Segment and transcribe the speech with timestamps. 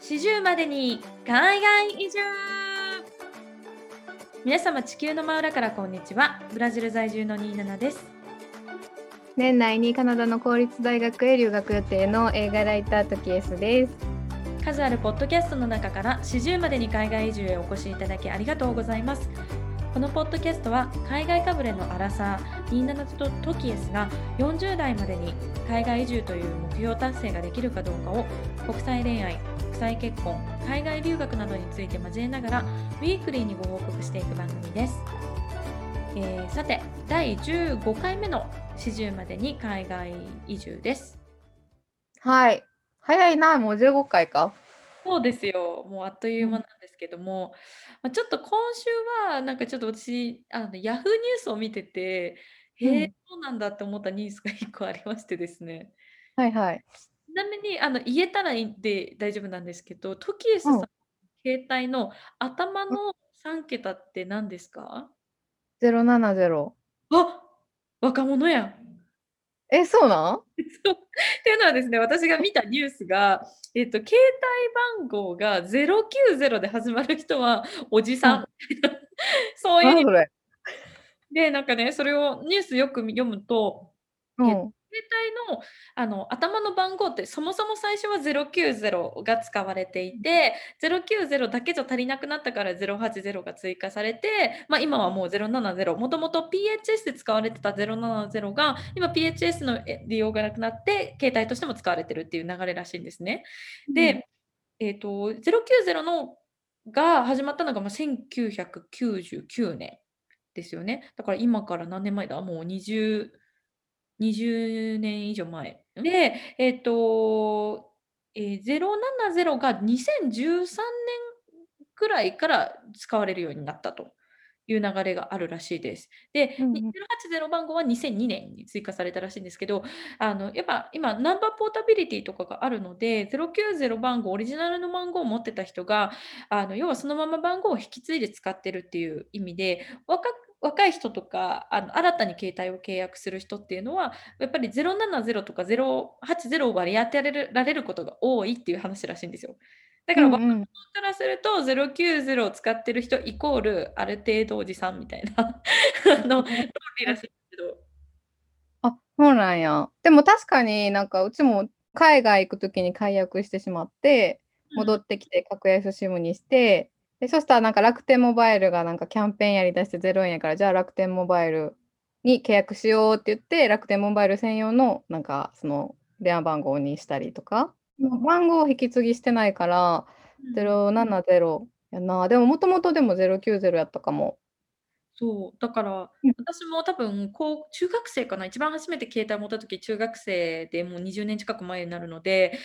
[0.00, 2.18] 四十までに海外移住。
[4.44, 6.40] 皆様地球の真裏からこんにちは。
[6.52, 8.06] ブラジル在住のニーナナです。
[9.36, 14.18] 年内にカナダの公立大学へ留学予定の映画ライタートキエスです。
[14.72, 19.28] 数あるポッドキャストの中から四十までに海外移住へお越しいただきありがとうございます
[19.92, 24.08] このポッドキャストは海外かぶれのアラサーニーナナとトキエスが
[24.38, 25.34] 40代までに
[25.66, 28.24] 海外移住という目標達成ができるかどうかを
[28.66, 32.60] 国際恋愛国際結婚海外留学などについて交えながら
[33.00, 35.00] ウィークリーにご報告していく番組です、
[36.16, 38.46] えー、さて第15回目の
[38.78, 40.14] 四十までに海外
[40.46, 41.18] 移住です。
[42.20, 42.62] はい。
[43.00, 44.54] 早いなもう15回か。
[45.04, 45.84] そうですよ。
[45.90, 47.54] もうあっという間なんですけども、
[48.02, 48.90] まあ、ちょっと今週
[49.28, 52.36] はなんかちょっと私あのヤフーニュースを見てて
[52.76, 55.92] へえ、うん、そうなんだって思ったニュースが 1個ありましてですね
[56.36, 56.84] はいはい
[57.28, 60.86] ちなみにあの言えたらいいで大丈夫なんですけど、トキエスさん、うん、
[61.44, 65.10] 携帯の頭の3桁って何ですか
[65.82, 66.72] ?070。
[67.10, 67.42] あ
[68.00, 68.74] 若者や。
[69.70, 70.34] え、そうなん？
[70.38, 70.44] っ
[71.44, 73.42] ていうのはですね、私が見たニュースが、
[73.74, 74.16] えっと、携
[74.98, 78.38] 帯番号が090で始まる人はおじさん。
[78.38, 78.46] うん、
[79.56, 80.30] そういう。
[81.32, 83.92] で、なんかね、それをニュースよく読むと、
[84.38, 85.62] うん、携帯の
[85.94, 103.44] あの頭の番号ってそもそも最初は090が使われていて090だけじゃ足りなくなったから080が追加されて、まあ、今はもう070もともと PHS で使われてた070が今 PHS の利用がなくなって携帯としても使われてるっていう流れらしいんですね。
[103.92, 104.26] で、
[104.80, 106.36] うん、えーと、090の
[106.90, 109.98] が始まったのがまあ1999年
[110.54, 111.12] ですよね。
[111.16, 112.40] だから今から何年前だ？
[112.40, 113.28] もう20
[114.20, 115.80] 20年以上前。
[115.94, 117.92] で、えっと、
[118.34, 120.66] えー、070が2013年
[121.94, 124.12] くらいから使われるようになったと
[124.68, 126.10] いう流れがあるらしいです。
[126.32, 126.92] で、うんうん、
[127.40, 129.82] 080番号は2002年に追加されたらしいんですけど、
[130.18, 136.12] あのやっぱ今、ナンバーポータビリティとかがあるので、090番号、オリジナルの番号を持ってた人が、
[136.50, 140.28] あの要はそのまま番号を引き継いで使ってるっていう意味で、若
[140.60, 149.56] 若い人とかあの新たに携帯を契約する人っていうのはやっぱり070とか080を割り当てられることが多いっていう話らしいんですよ。
[150.06, 155.62] だから若者からすると090を使ってる人イコールある程度おじさんみたいな
[156.26, 156.52] の通
[156.98, 157.78] りらしいんですけど。
[158.82, 159.88] あそうなんや。
[160.02, 164.40] でも確かになんかうちも海外行く時に解約してしまって
[164.76, 171.76] 戻ってきて格安 SIM にして、で、そしたらなんか楽天モバイルがなんかキャンペーンやりだして0円やから、じゃあ楽天モバイル
[172.22, 177.74] に契約しようって言って、楽天モバイル専用のなんかその電話番号にしたりとか、
[178.24, 180.06] 番号を引き継ぎしてないから、
[180.54, 182.28] 070やな。
[182.28, 184.38] でももともとでも090やったかも。
[185.14, 192.56] そう、だから、私も多分、こう中学生かな、一番初めて携帯持った時、中学生でもう20年近く前になるので、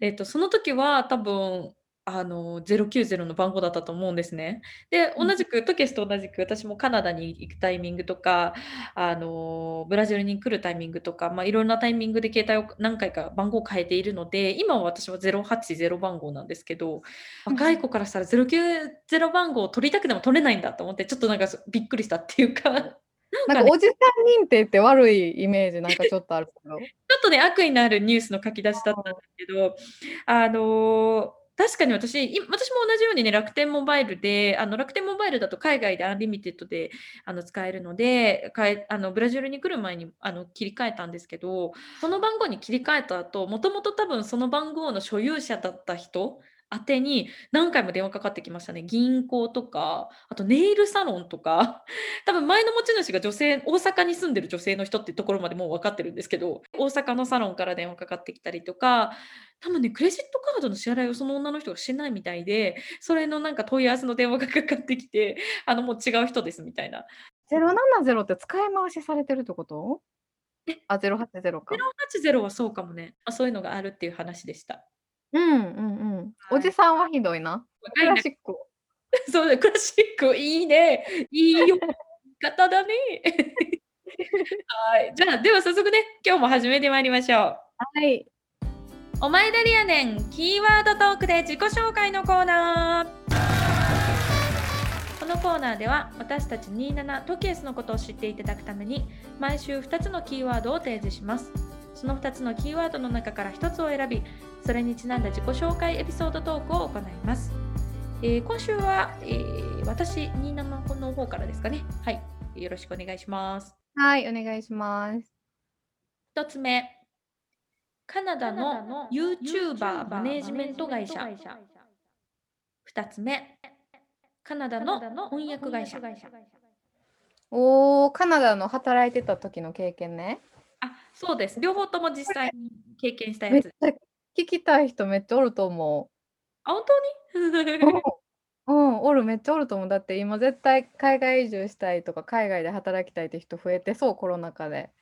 [0.00, 1.72] えっと、その時は多分
[2.04, 4.60] あの、090の番号だったと思うんですね。
[4.90, 8.54] で、同じくトケスと同じく、私もカナダに行くタイミングとか、
[8.94, 17.02] あの、ブラジルに来るタイミングとか、まあ、いろんなタイミングで携帯を何回か番号を変えているので、今は私は080番号なんですけど、
[17.46, 22.98] 若い子からしたら090番号を取りたくても取れないんだと思って、ちょっとなんかびっくりしたっていうか。
[23.48, 26.78] なんかおじさん認定って悪いイメージ なんかちょっとあるけど。
[26.78, 29.76] ちょっとね、悪意のあるニュースの書き出しだったんですけど、
[30.26, 36.90] あの確かに私、私も同じようにね、楽天モバイルで、あの楽天モバイルだと海外で unlimited で
[37.26, 46.40] あの使えるので、かえあのブラジルに来る前にあの切り替えたんですけど、その番号に切り替えた後、もともと多分その番号の所有者だった人
[46.72, 48.82] 宛てに何回も電話かかってきましたね。
[48.82, 51.84] 銀行とか、あとネイルサロンとか、
[52.24, 59.12] 多分前の持ち主が女性、大阪に住んでる女性の人ってところまでもう分かってるんですけど、大阪のサロンから電話かかってきたりとか、
[59.60, 65.36] 多分ね、クレジットカードの支払いをその女の人がしてないみたいで、それのなんか問い合わせの電話がかかってきて、
[65.66, 67.06] あのもう違う人ですみたいな。
[67.50, 70.02] 070って使い回しされてるってこと？
[70.66, 70.78] え？
[70.88, 71.74] あ、080か。
[71.74, 73.14] 080はそうかもね。
[73.24, 74.84] あそういうのがあるっていう話でした。
[75.32, 76.32] うんうんうん。
[76.50, 77.64] おじさんはひどいな。
[77.94, 78.56] クラシック。
[79.30, 81.04] そうだ、クラシックいいね。
[81.30, 81.78] いいよ。
[82.40, 82.94] 方だね。
[84.66, 85.12] はい。
[85.14, 87.40] じゃあ、では早速ね、今日も始めてまいりましょう。
[87.40, 87.56] は
[88.02, 88.26] い。
[89.20, 93.32] お前だりやねん、キーワードトークで自己紹介のコーナー。
[95.20, 99.06] このコーナーでは私たち27トキエスのことを知っていただくために
[99.38, 101.71] 毎週2つのキーワードを提示します。
[101.94, 104.22] その2つのキーワードの中から1つを選び
[104.64, 107.52] それにちなんだ自己紹介エピソードトークを行います。
[108.22, 110.80] えー、今週は、えー、私、ニーナの
[111.12, 111.84] 方からですかね。
[112.04, 112.22] はい。
[112.54, 113.74] よろしくお願いします。
[113.96, 115.34] はい、お願いします。
[116.30, 116.88] 一つ目、
[118.06, 121.28] カナダの YouTuber マネジメント会社。
[122.84, 123.58] 二つ目、
[124.44, 125.98] カナダの翻訳会社。
[127.50, 130.40] おお、カナダの働いてた時の経験ね。
[131.12, 131.60] あ、そうです。
[131.60, 133.72] 両方とも実際に経験したやつ。
[134.36, 136.12] 聞きたい人めっちゃおると思う。
[136.64, 136.82] あ、本
[137.34, 138.02] 当に？
[138.68, 139.88] うん、おる、めっちゃおると思う。
[139.88, 144.92] だって今絶対海外移住したいとか、海外で働きたいって人増えてそう、コロナ禍で。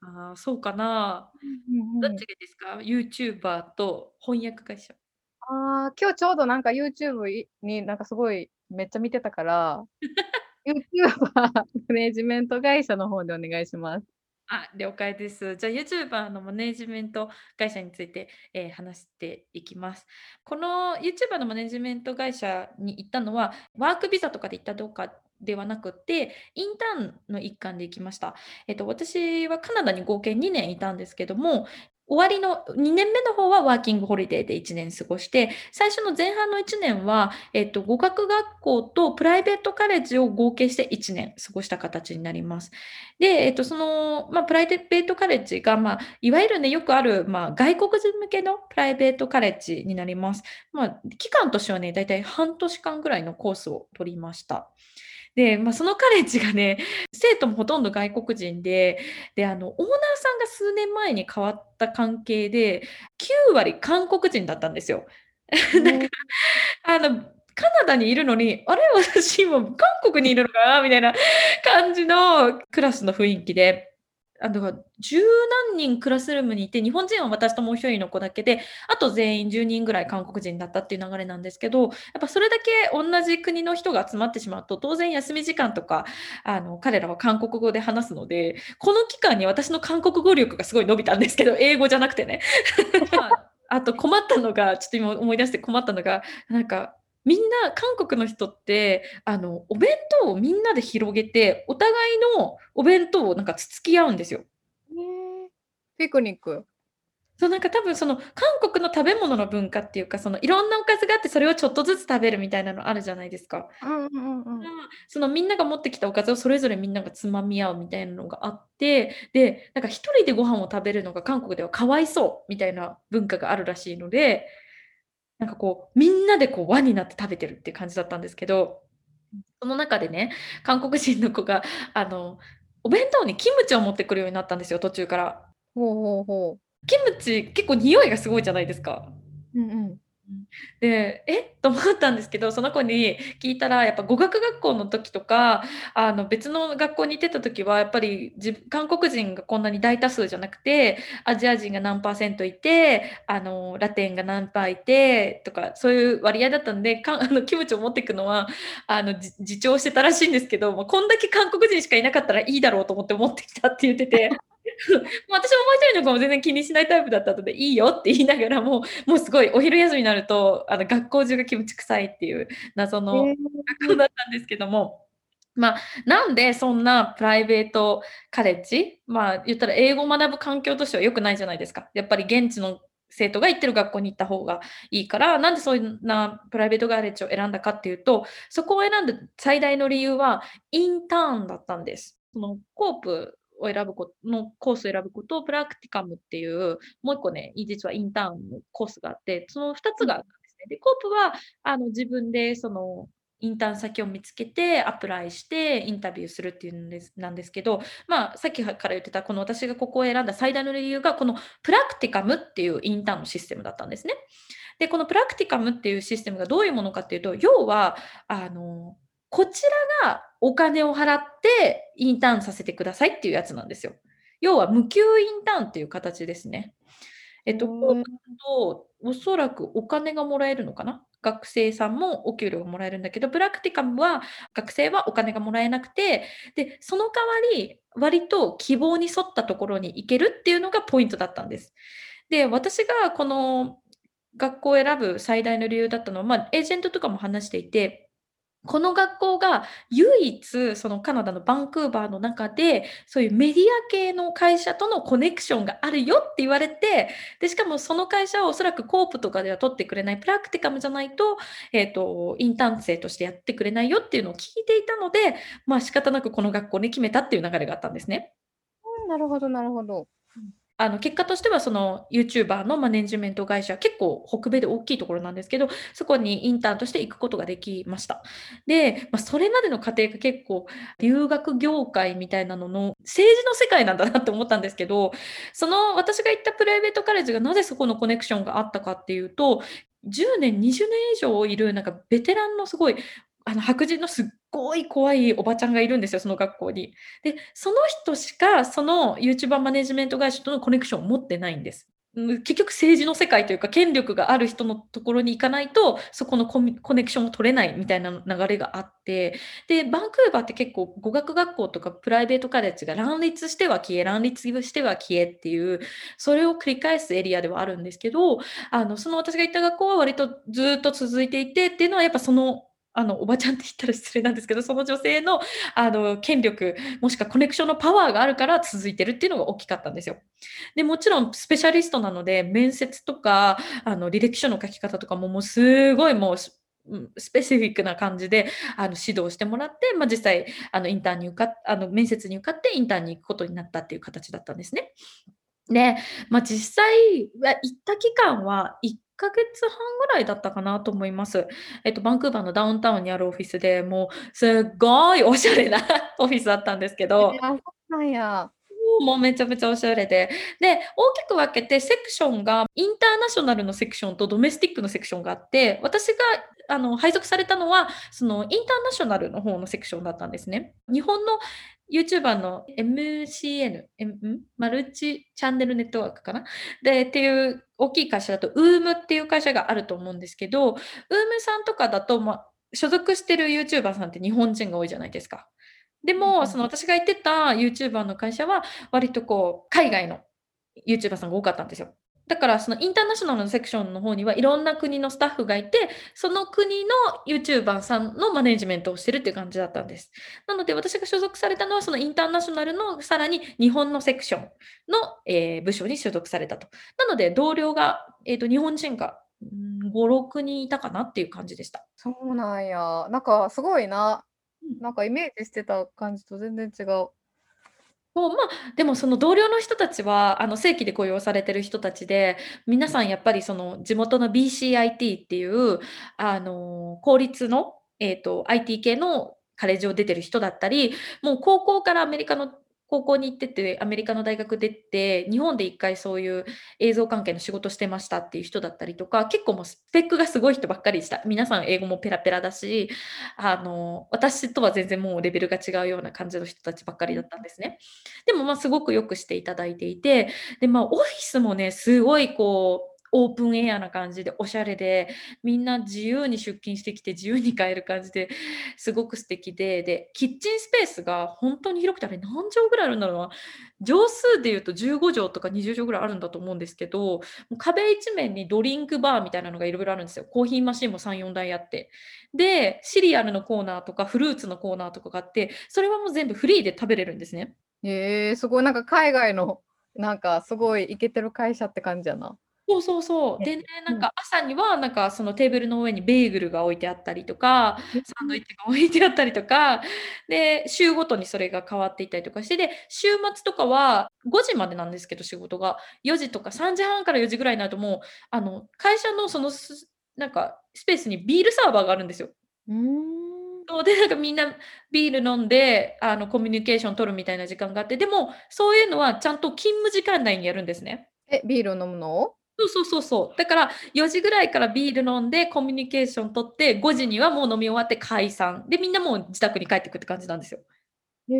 [0.00, 1.30] ああ、そうかな。
[1.42, 4.94] うんどっちがですか？YouTuber と翻訳会社。
[5.40, 9.84] ああ、今日ちょうどなんか YouTube になんかすごいめっちゃ見てたから、
[10.66, 14.06] YouTuber マネジメント会社の方でお願いします。
[14.54, 15.56] あ、了解です。
[15.56, 20.06] じゃあ、YouTuber のマネジメント会社について、えー、話していきます。
[20.44, 25.10] この YouTuber のマネジメント会社に行ったのは、ワークビザとかで行ったどうか
[25.40, 28.34] ではなくて、インターンの一環で行きました。
[28.66, 31.66] えっと、私はカナダに合計2年いたんですけども、
[32.12, 42.70] 終わりの2年目の方はワーキングホリデーで1年過ごして、最初の前半の1年は、えっと、語学学校とプライベートカレッジを合計して1年過ごした形になります。
[43.18, 50.42] で、えっと、その、まあ、プライベートカレッジが、まあ、いわゆるね、よくある、まあ、外国人向けのプライベートカレッジになります。
[50.74, 54.68] まあ、期間としてはね、だいたい半年間ぐらいのコースを取りました。
[55.34, 56.78] で、まあ、そのカレッジがね、
[57.12, 59.00] 生徒もほとんど外国人で、
[59.34, 62.82] で、あの、オーナーさんが数年前に変わった関係で、
[63.18, 65.06] 9割韓国人だったんですよ。
[65.84, 66.08] だか
[66.88, 67.22] ら、あの、
[67.54, 70.82] カナダにいるのに、あれ私も韓国にいるのかな？
[70.82, 71.14] みたいな
[71.64, 73.91] 感じのクラスの雰囲気で。
[74.42, 75.18] あの、十
[75.70, 81.90] 何人クラスルームにいて、日本人は私ともう一人の子だけで、あと全員10人ぐらい韓国人だったっていう流れなんですけど、やっ
[82.20, 86.04] ぱそれだけ同じ国の人が集まってしまうと、当然休み時間とか、
[86.42, 92.40] あの、彼らは韓国語で話すので、この期間に私の韓国語力がすごい伸びたんですけど、英語じゃなくてね。
[93.70, 99.90] あと困ったのが、ちょっと今思い出して困ったのが、なんか、みんな韓国の人ってあのお弁
[100.20, 104.44] 当をみんなで広げてお互いのお弁当をなんかつつき合うんですよ。
[105.98, 106.66] ピクニック。
[107.38, 108.24] そうなんか多分その韓
[108.60, 113.68] 国の食べ物の文化っていうかそのいろんなおかずがあってそれをちょっとずつ食べるみたいなのあるじゃないですか。
[113.82, 114.62] うんうんうん、
[115.08, 124.46] そのみんなが持ってきたおかずをそれぞれみんながつまみ合うみたいなのがあってでなんか一人でご飯を食べるのが韓国ではかわいそうみたいな文化があるらしいので
[125.42, 128.82] なんかこう、みんなでこう輪になって食べてるっていう感じだったんですけど、
[129.62, 130.32] その中でね、
[130.64, 131.62] 韓国人の子が、
[131.94, 132.38] あの、
[132.84, 135.54] お弁当にキムチを持ってくるようになったんですよ、途中から。
[135.74, 136.60] ほうほうほう。
[136.86, 139.12] キムチ結構匂いがすごいじゃないですか。
[139.54, 140.01] うんうん。
[140.80, 141.40] で、え？
[141.40, 145.62] っ と思ったんですけど、その子に聞いたら、やっぱ語学学校の時とか、
[145.94, 148.34] あの別の学校に行ってた時は、やっぱり
[148.68, 158.48] 韓国人がこんなに大多数じゃなくて、アジア人が何パーセントいて、あのラテンが何パーいてとか、そういう割合だったんで、か あのキムチを持っていくのは
[158.88, 164.30] あの自重してたらしいんですけど、まあ、こんだけ韓国人しかいなかったらいいだろうと思って持ってきたって言ってて。
[165.28, 165.44] 私ももう
[165.76, 173.36] 一人の子も全然気にしないタイプだったのでいいよって言いながらももうすごいお昼休みになるとあの学校中が気持ち臭いっていう謎の学
[173.88, 174.98] 校だったんですけども。
[175.54, 181.90] まあ、なんでそんなプライベートカレッジ、まあ、言ったら英語を学ぶ環境としては良くないじゃないですか。
[181.92, 182.80] やっぱり現地の
[183.14, 192.18] 生徒が行ってる学校に行った方がいいから、なんでそんなプライベートカレッジを選んだかっていうと、そこを選んだ最大の理由は、インターンだったんです。
[192.32, 200.66] そのコープを選ぶことのコースを選ぶこと、プラクティカムっていう、もう一個ね、実はインターンのコースがあって、その2つがあったんですね。
[200.68, 203.08] で、コープはあの自分でその
[203.42, 214.14] インターン先を見つけてアプライしてインタビューするっていうんですなんですけど、まあ、さっきから言ってたこの私がここを選んだ最大の理由がこのプラクティカムっていうインターンのシステムだったんですね。
[214.78, 217.96] でこのプラクティカムっていうシステムがどういうものかっていうと要は
[218.28, 218.96] あの
[219.32, 219.62] こち
[220.02, 223.94] らがお金を払ってインターンさせてくださいっていうやつなんですよ。
[224.42, 226.74] 要は無給インターンっていう形ですね。
[227.46, 228.02] えっと、こう
[228.44, 231.02] とおそらくお金がもらえるのかな？
[231.22, 234.22] 学生さんもお給料がもらえるんだけど、プラクティカムは
[234.52, 236.24] 学生はお金がもらえなくて、
[236.54, 241.72] で、その代わり割と希望に沿ったところに行けるっていうのがポイントだったんです。
[242.28, 243.78] で、私がこの
[244.36, 248.10] 学校を選ぶ最大の理由だったのは、まあ、エージェントとかも話していて、
[248.64, 257.08] この学校が唯一そのカナダのバンクーバーの中でそういうメディア系の会社とのコネクションがあるよって言われて
[257.40, 261.38] でしかもその会社はおそらくコープとかでは取ってくれないプラクティカムじゃないと,、
[261.72, 265.34] えーと、インターン生としてやってくれないよっていうのを聞いていたので
[265.66, 268.32] まあ仕方なくこの学校に決めたっていう流れがあったんですね。
[269.02, 270.06] うん、なるほどなるほど。
[270.78, 278.22] あの結果としてはその YouTuber のマネジメント会社結構北米で大きいところなんですけどそこにインターンとして行くことができました。
[278.66, 280.66] で、まあ、それまでの過程が結構
[280.98, 285.12] 留学業界みたいなのの政治の世界なんだなって思ったんですけど
[285.52, 289.62] その私が行ったプライベートカレッジがなぜそこのコネクションがあったかっていうと
[290.06, 290.72] 10年20年
[291.14, 292.96] 以上いるなんかベテランのすごい
[293.44, 296.94] あの白人のすっごい怖いおばちゃんがいるんですよ、その学校に。
[297.22, 301.92] で、その人しかその YouTuber マネジメント会社とのコネクションを持ってないんです。
[302.14, 315.80] 結局政治の世界というか権力がある人のところに行かないとそこのコネクションを取れないみたいな流れがあってでバンクーバーって結構語学学校とかプライベートカレッジが乱立しては消え乱立しては消えっていう
[316.18, 325.40] それを繰り返すエリアではあるんですけどあのその私が行った学校は割とずっと続いていてっていうのはやっぱそのあのおばちゃんって言ったら失礼なんですけどその女性の
[325.74, 330.16] あの権力もしくはコネクションのパワーがあるから続いてるっていうのが大きかったんですよ。
[330.74, 344.92] でもちろんスペシャリストなので面接とかあの履歴書の書き方とかももうすごいもうスペシフィックな感じであの指導してもらって、まあ、実際あのインターンに受かあの面接に受かってインターンに行くことになったっていう形だったんですね。
[345.68, 345.96] で、
[346.28, 351.46] まあ、実際は行った期間は1ヶ月半ぐらいだったかなと思います。
[351.84, 355.78] えっと、バンクーバーのダウンタウンにあるオフィスでもうすっごいおしゃれな
[356.18, 357.32] オフィスだったんですけど。
[357.88, 358.50] なんや。
[359.00, 360.28] もうめちゃめちゃおしゃれで。
[360.60, 366.14] で、大きく分けてセクションがインターナショナルのセクションとドメスティックのセクションがあって、私が
[366.68, 370.74] あの配属されたのは、そのインターナショナルの方のセクションだったんですね。
[370.92, 371.38] 日本の
[371.92, 376.44] YouTuber の MCN、M、マルチチャンネルネットワークかな？
[376.82, 380.76] で、っていう大きい会社だと、UM っていう会社があると思うんですけど、UM
[381.40, 385.48] さんとかだと、まあ、所属してる YouTuber さんって日本人が多いじゃないですか。
[386.04, 390.20] でも、その私が言ってた YouTuber の会社は、割とこう、海外の
[390.88, 391.94] YouTuber さんが多かったんですよ。
[392.32, 396.90] だからそのインターナショナルのセクションの方にはいろんな国のスタッフがいて、その国の
[397.28, 400.10] YouTuber さんのマネジメントをしてるっていう感じだったんです。
[400.46, 404.48] なので私が所属されたのはそのインターナショナルのさらに日本のセクションの、
[405.26, 406.68] えー、部署に所属されたと。
[406.96, 411.86] なので同僚が、えーと、日本人が5、6人いたかなっていう感じでした。
[411.96, 413.08] そうなんや。
[413.10, 414.24] なんかすごいな。
[414.80, 417.08] なんかイメージしてた感じと全然違う。
[418.14, 418.36] ま、
[418.76, 425.78] でもその同僚の人たちは、あの、正規で雇用されてる人たちで、皆さんやっぱりその地元の BCIT っていう、
[426.18, 430.92] あの、公立の、えっと、IT 系のカレッジを出てる人だったり、
[431.22, 432.52] もう高校からアメリカの
[432.92, 436.44] 高校に行ってて、アメリカの大学出て、日本で一回そういう
[436.78, 441.22] 映像関係の仕事してましたっていう人だったりとか、結構もうスペックがすごい人ばっかりでした。
[441.24, 442.90] 皆さん英語もペラペラだし、
[443.38, 447.78] あの、私とは全然もうレベルが違うような感じの人たちばっかりだったんですね。
[448.26, 450.28] でもまあすごくよくしていただいていて、
[450.60, 455.08] でまあオフィスもね、すごいこう、オープンエアな感じでおしゃれで
[455.42, 458.30] みんな自由に出勤してきて自由に買える感じで
[458.76, 463.30] すごく素敵ででキッチンスペースが本当に広くてあれ何畳ぐらいあるんだろうな。
[463.84, 467.20] 畳数でいうと15畳とか20畳ぐらいあるんだと思うんですけど
[467.58, 470.24] 壁一面にドリンクバーみたいなのがいろいろあるんですよ。
[470.24, 471.90] コーヒーマシンも34台あって。
[472.32, 477.54] でシリアルのコーナーとかフルーツのコーナーとかがあってそれはもう全部フリーで食べれるんですね。
[477.82, 478.64] へえー、すごい。
[478.64, 479.60] なんか海外の
[479.94, 482.38] なんかすごいイケてる会社って感じやな。
[482.72, 483.42] そうそうそう。
[483.42, 489.82] でね、なんか朝にはなんかそのテーブルの上にベーグルが置いてあったりとか、サンドイッチが置いてあったりとか、
[490.28, 495.78] で、週ごとにそれが変わっていったりとかして、で、週末とかは5時までなんですけど、仕事が。
[496.02, 498.00] 4時とか3時半から4時ぐらいになるともう、
[498.30, 499.50] あの、会社のその
[500.16, 502.30] なんかスペースにビールサーバーがあるんですよ。
[502.68, 503.62] うん。
[503.68, 504.56] そうで、なんかみんな
[504.90, 511.08] ビール飲んで、あの、コミュニケーション取るみたいな時間があって、でも、そういうのはちゃんと勤務時間内にやるんですね。
[511.28, 512.34] え、ビールを飲むの？
[512.58, 513.38] そうそうそうそう。
[513.38, 518.64] だから4時ぐらいからビール飲んでコミュニケーション取って5時にはもう飲み終わって解散。
[518.68, 520.60] でみんなもう自宅に帰ってくって感じなんですよ。
[521.28, 521.34] へ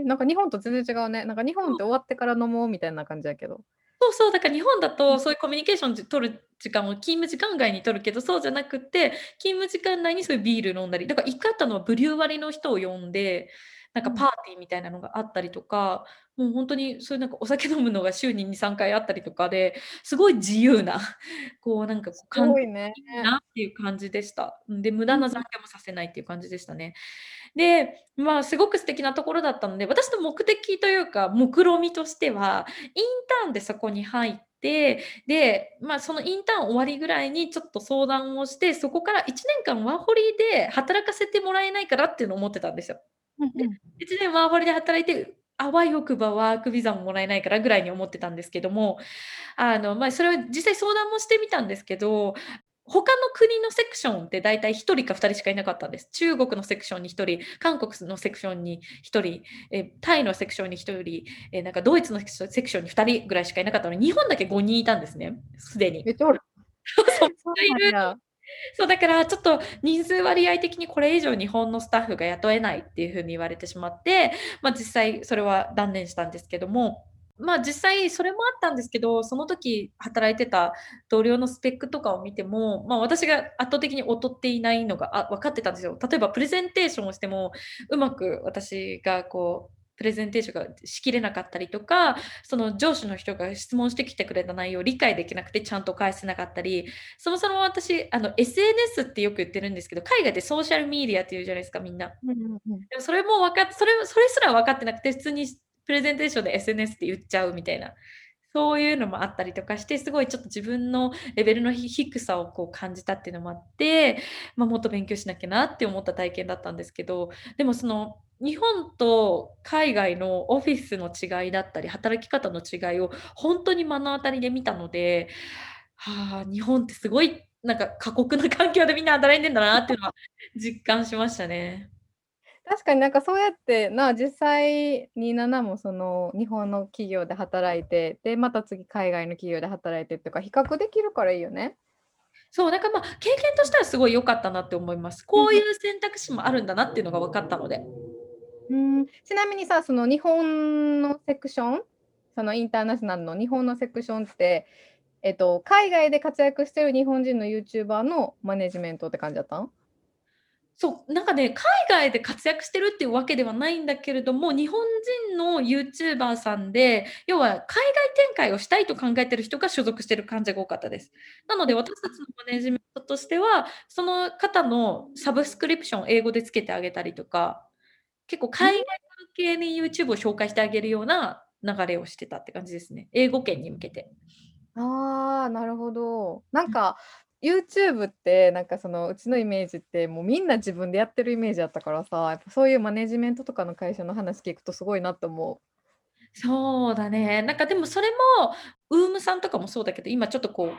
[0.00, 1.24] え、なんか日本と全然違うね。
[1.24, 3.60] なんか日本って終わってから飲もうみたいな感じやけど。
[4.00, 13.50] そうそう、だから日本だとそういうコミュニケーション取る時間を勤務時間外に取るけど、そうじゃなくて、勤務時間内にそういうビール飲んだり、だから1回あったのはブリュー割りの人を呼んで、
[13.92, 16.04] なんかパーティーみたいなのがあったりとか、
[16.40, 20.98] もう本当にそういうなんかお酒飲むのが週に2、3回あったりとかで、すごい自由な、
[21.60, 22.94] こうなんかこう、すかんいごいね。
[22.96, 24.58] いなっていう感じでした。
[24.72, 26.94] んで、無駄な残業もさせないっていう感じでしたね。
[27.54, 33.04] で、まあ、すごく素敵なところだったので、私の目的というか、目論見としては、イン
[33.42, 42.98] ターンでそこに入って、で、まあ、そのインターン終わりぐらいにちょっと相談をして、そこから1年間ワーホリで働かせてもらえないかなっていうのを思ってたんですよ。
[43.56, 43.80] で、うんうん。
[44.00, 48.98] 1年ワーホリで働いて、あわよくばワークビザももらえないからぐらいに思ってたんですけども、
[49.56, 52.34] あの、まあ、それは実際相談もしてみたんですけど、
[52.84, 56.08] 他の国のセクションって大体1人か2人しかいなかったんです。
[56.12, 66.04] 中国のセクションに1人、韓国のセクションに1人、え、タイのセクションに1人、え、なんかドイツのセクションに2人ぐらいしかいなかったのに、日本だけ5人いたんですね、すでに。
[67.18, 67.92] そう、そういる。
[68.74, 77.04] そう、だからちょっと人数割合的にこれ以上日本のスタッフが雇えないっていう風に言われてしまって、まあ、実際それは断念したんですけども、
[77.40, 80.74] まあ、実際それもあったんですけど、その時働いてた
[81.08, 85.98] 同僚のスペックとかを見ても、まあ、私が圧倒的に劣っていないのが、あ、分かってたんですよ。
[86.00, 87.52] 例えばプレゼンテーションをしても、
[87.88, 96.86] うまく私がこう、プレゼンテーションがしきれなかったりとか、その上司の人が質問してきてくれた内容を理解できなくてちゃんと返せなかったり、
[97.18, 102.14] そもそも私、あの SNS ってよく言ってるんですけど、海外でソーシャルメディアって言うじゃないですか、みんな。
[102.22, 102.80] うんうんうん。
[102.88, 105.46] でもそれもわかっそれそれすら分かってなくて、普通に
[105.84, 107.92] プレゼンテーションで SNS って言っちゃうみたいな、
[108.54, 114.22] そういうのもあったりとかして、すごいちょっと自分のレベルの低さをこう感じたっていうのもあって、
[114.56, 125.28] まあ、もっと勉強しなきゃなって思った体験だったんですけど、でもその日本と海外のオフィスの違いだったり、働き方の違いを本当に目の当たりで見たので、
[125.96, 130.14] はあ、日本ってすごいなんか過酷な環境でみんな働いてんだなっていうのは
[130.56, 131.90] 実感しましたね。
[132.64, 141.76] 確かになんかそうやってな、実際に7もその日本の企業で働いて、で、また次海外の企業で働いてとか比較できるからいいよね。
[142.52, 145.24] そう、なんかまあ、経験としてはすごい良かったなって思います。
[145.24, 147.82] こういう選択肢もあるんだなっていうのが分かったので。
[148.70, 151.82] うーん、ちなみにさ、その日本のセクション、
[152.34, 154.66] そのインターナショナルの日本のセクションって、
[155.22, 159.70] えっと、海外で活躍してる日本人のユーチューバーのマネジメントって感じだったん？
[160.76, 164.80] そう、なんかね、海外で活躍してるっていうわけではないんだけれども、日本
[165.28, 167.66] 人のユーチューバーさんで、要は海外
[168.16, 171.12] 展開をしたいと考えてる人が所属してる感じが多かったです。
[171.46, 177.66] なので、私たちのマネジメントとしては、その方のサブスクリプションを英語でつけてあげたりとか、
[178.30, 178.52] 結構うん。
[178.52, 178.84] 海外向
[179.34, 183.08] けに YouTube を紹介してあげるような流れをしてたって感じですね。
[183.12, 184.10] 英語圏に向けて。
[184.76, 186.44] ああ、なるほど。
[186.52, 186.70] なうん。
[186.70, 186.96] んか
[187.42, 195.60] YouTube ってなんかそのうちのイメージって、もうみんな自分でやってるイメージあったからさ、やっぱそういうマネジメントとかの会社の話聞くとすごいなと思う。
[196.32, 197.42] そうだね。
[197.42, 198.54] なんかでもそれも、
[198.90, 200.74] UM さんとかもそうだけど、今ちょっとこう、み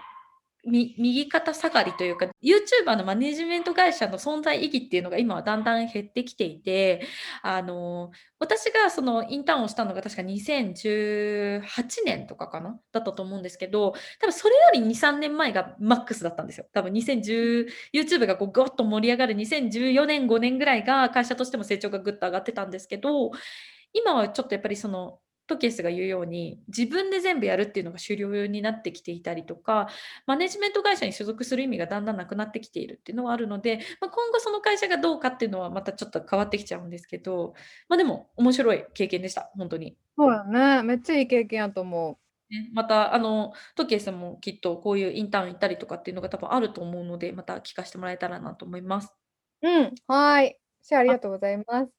[0.64, 7.08] 右肩下がりというか、ユーチューバーのマネジメント会社の存在意義っていうのが今はだんだん減ってきていて、
[7.42, 11.62] あの、私がそのインターンをしたのが確か2018
[12.06, 16.68] 年とかかな、だったと思うんですけど、多分それより2、3年前がマックスだったんですよ。
[16.74, 23.32] 多分2010 YouTube がこうゴッと盛り上がる2014年、5年ぐらいが会社としても成長がぐっと上がってたんですけど、
[23.94, 25.20] 今はちょっとやっぱりその
[25.52, 29.88] トキエスが言うように、自分で全部やるっていうのが主流になってきていたりとか、
[30.28, 37.54] マネジメント会社に所属する意味がだんだんなくなってきているっていうのはあるので、まあ、今後その会社がどうかっていうのはまたちょっと変わってきちゃうんですけど、
[37.90, 39.98] ま、でも面白い経験でした、ほんとに。
[40.18, 42.18] そうやね、めっちゃいい経験やと思う。
[42.50, 49.14] ね、またあの、トキエスもきっとこういうインターン行ったりとかっていうのが多分あると思うので、また聞かしてもらえたらなと思います。
[49.64, 50.60] うん、はい。
[50.82, 51.14] シェアありあ。
[51.14, 51.92] がとうございます。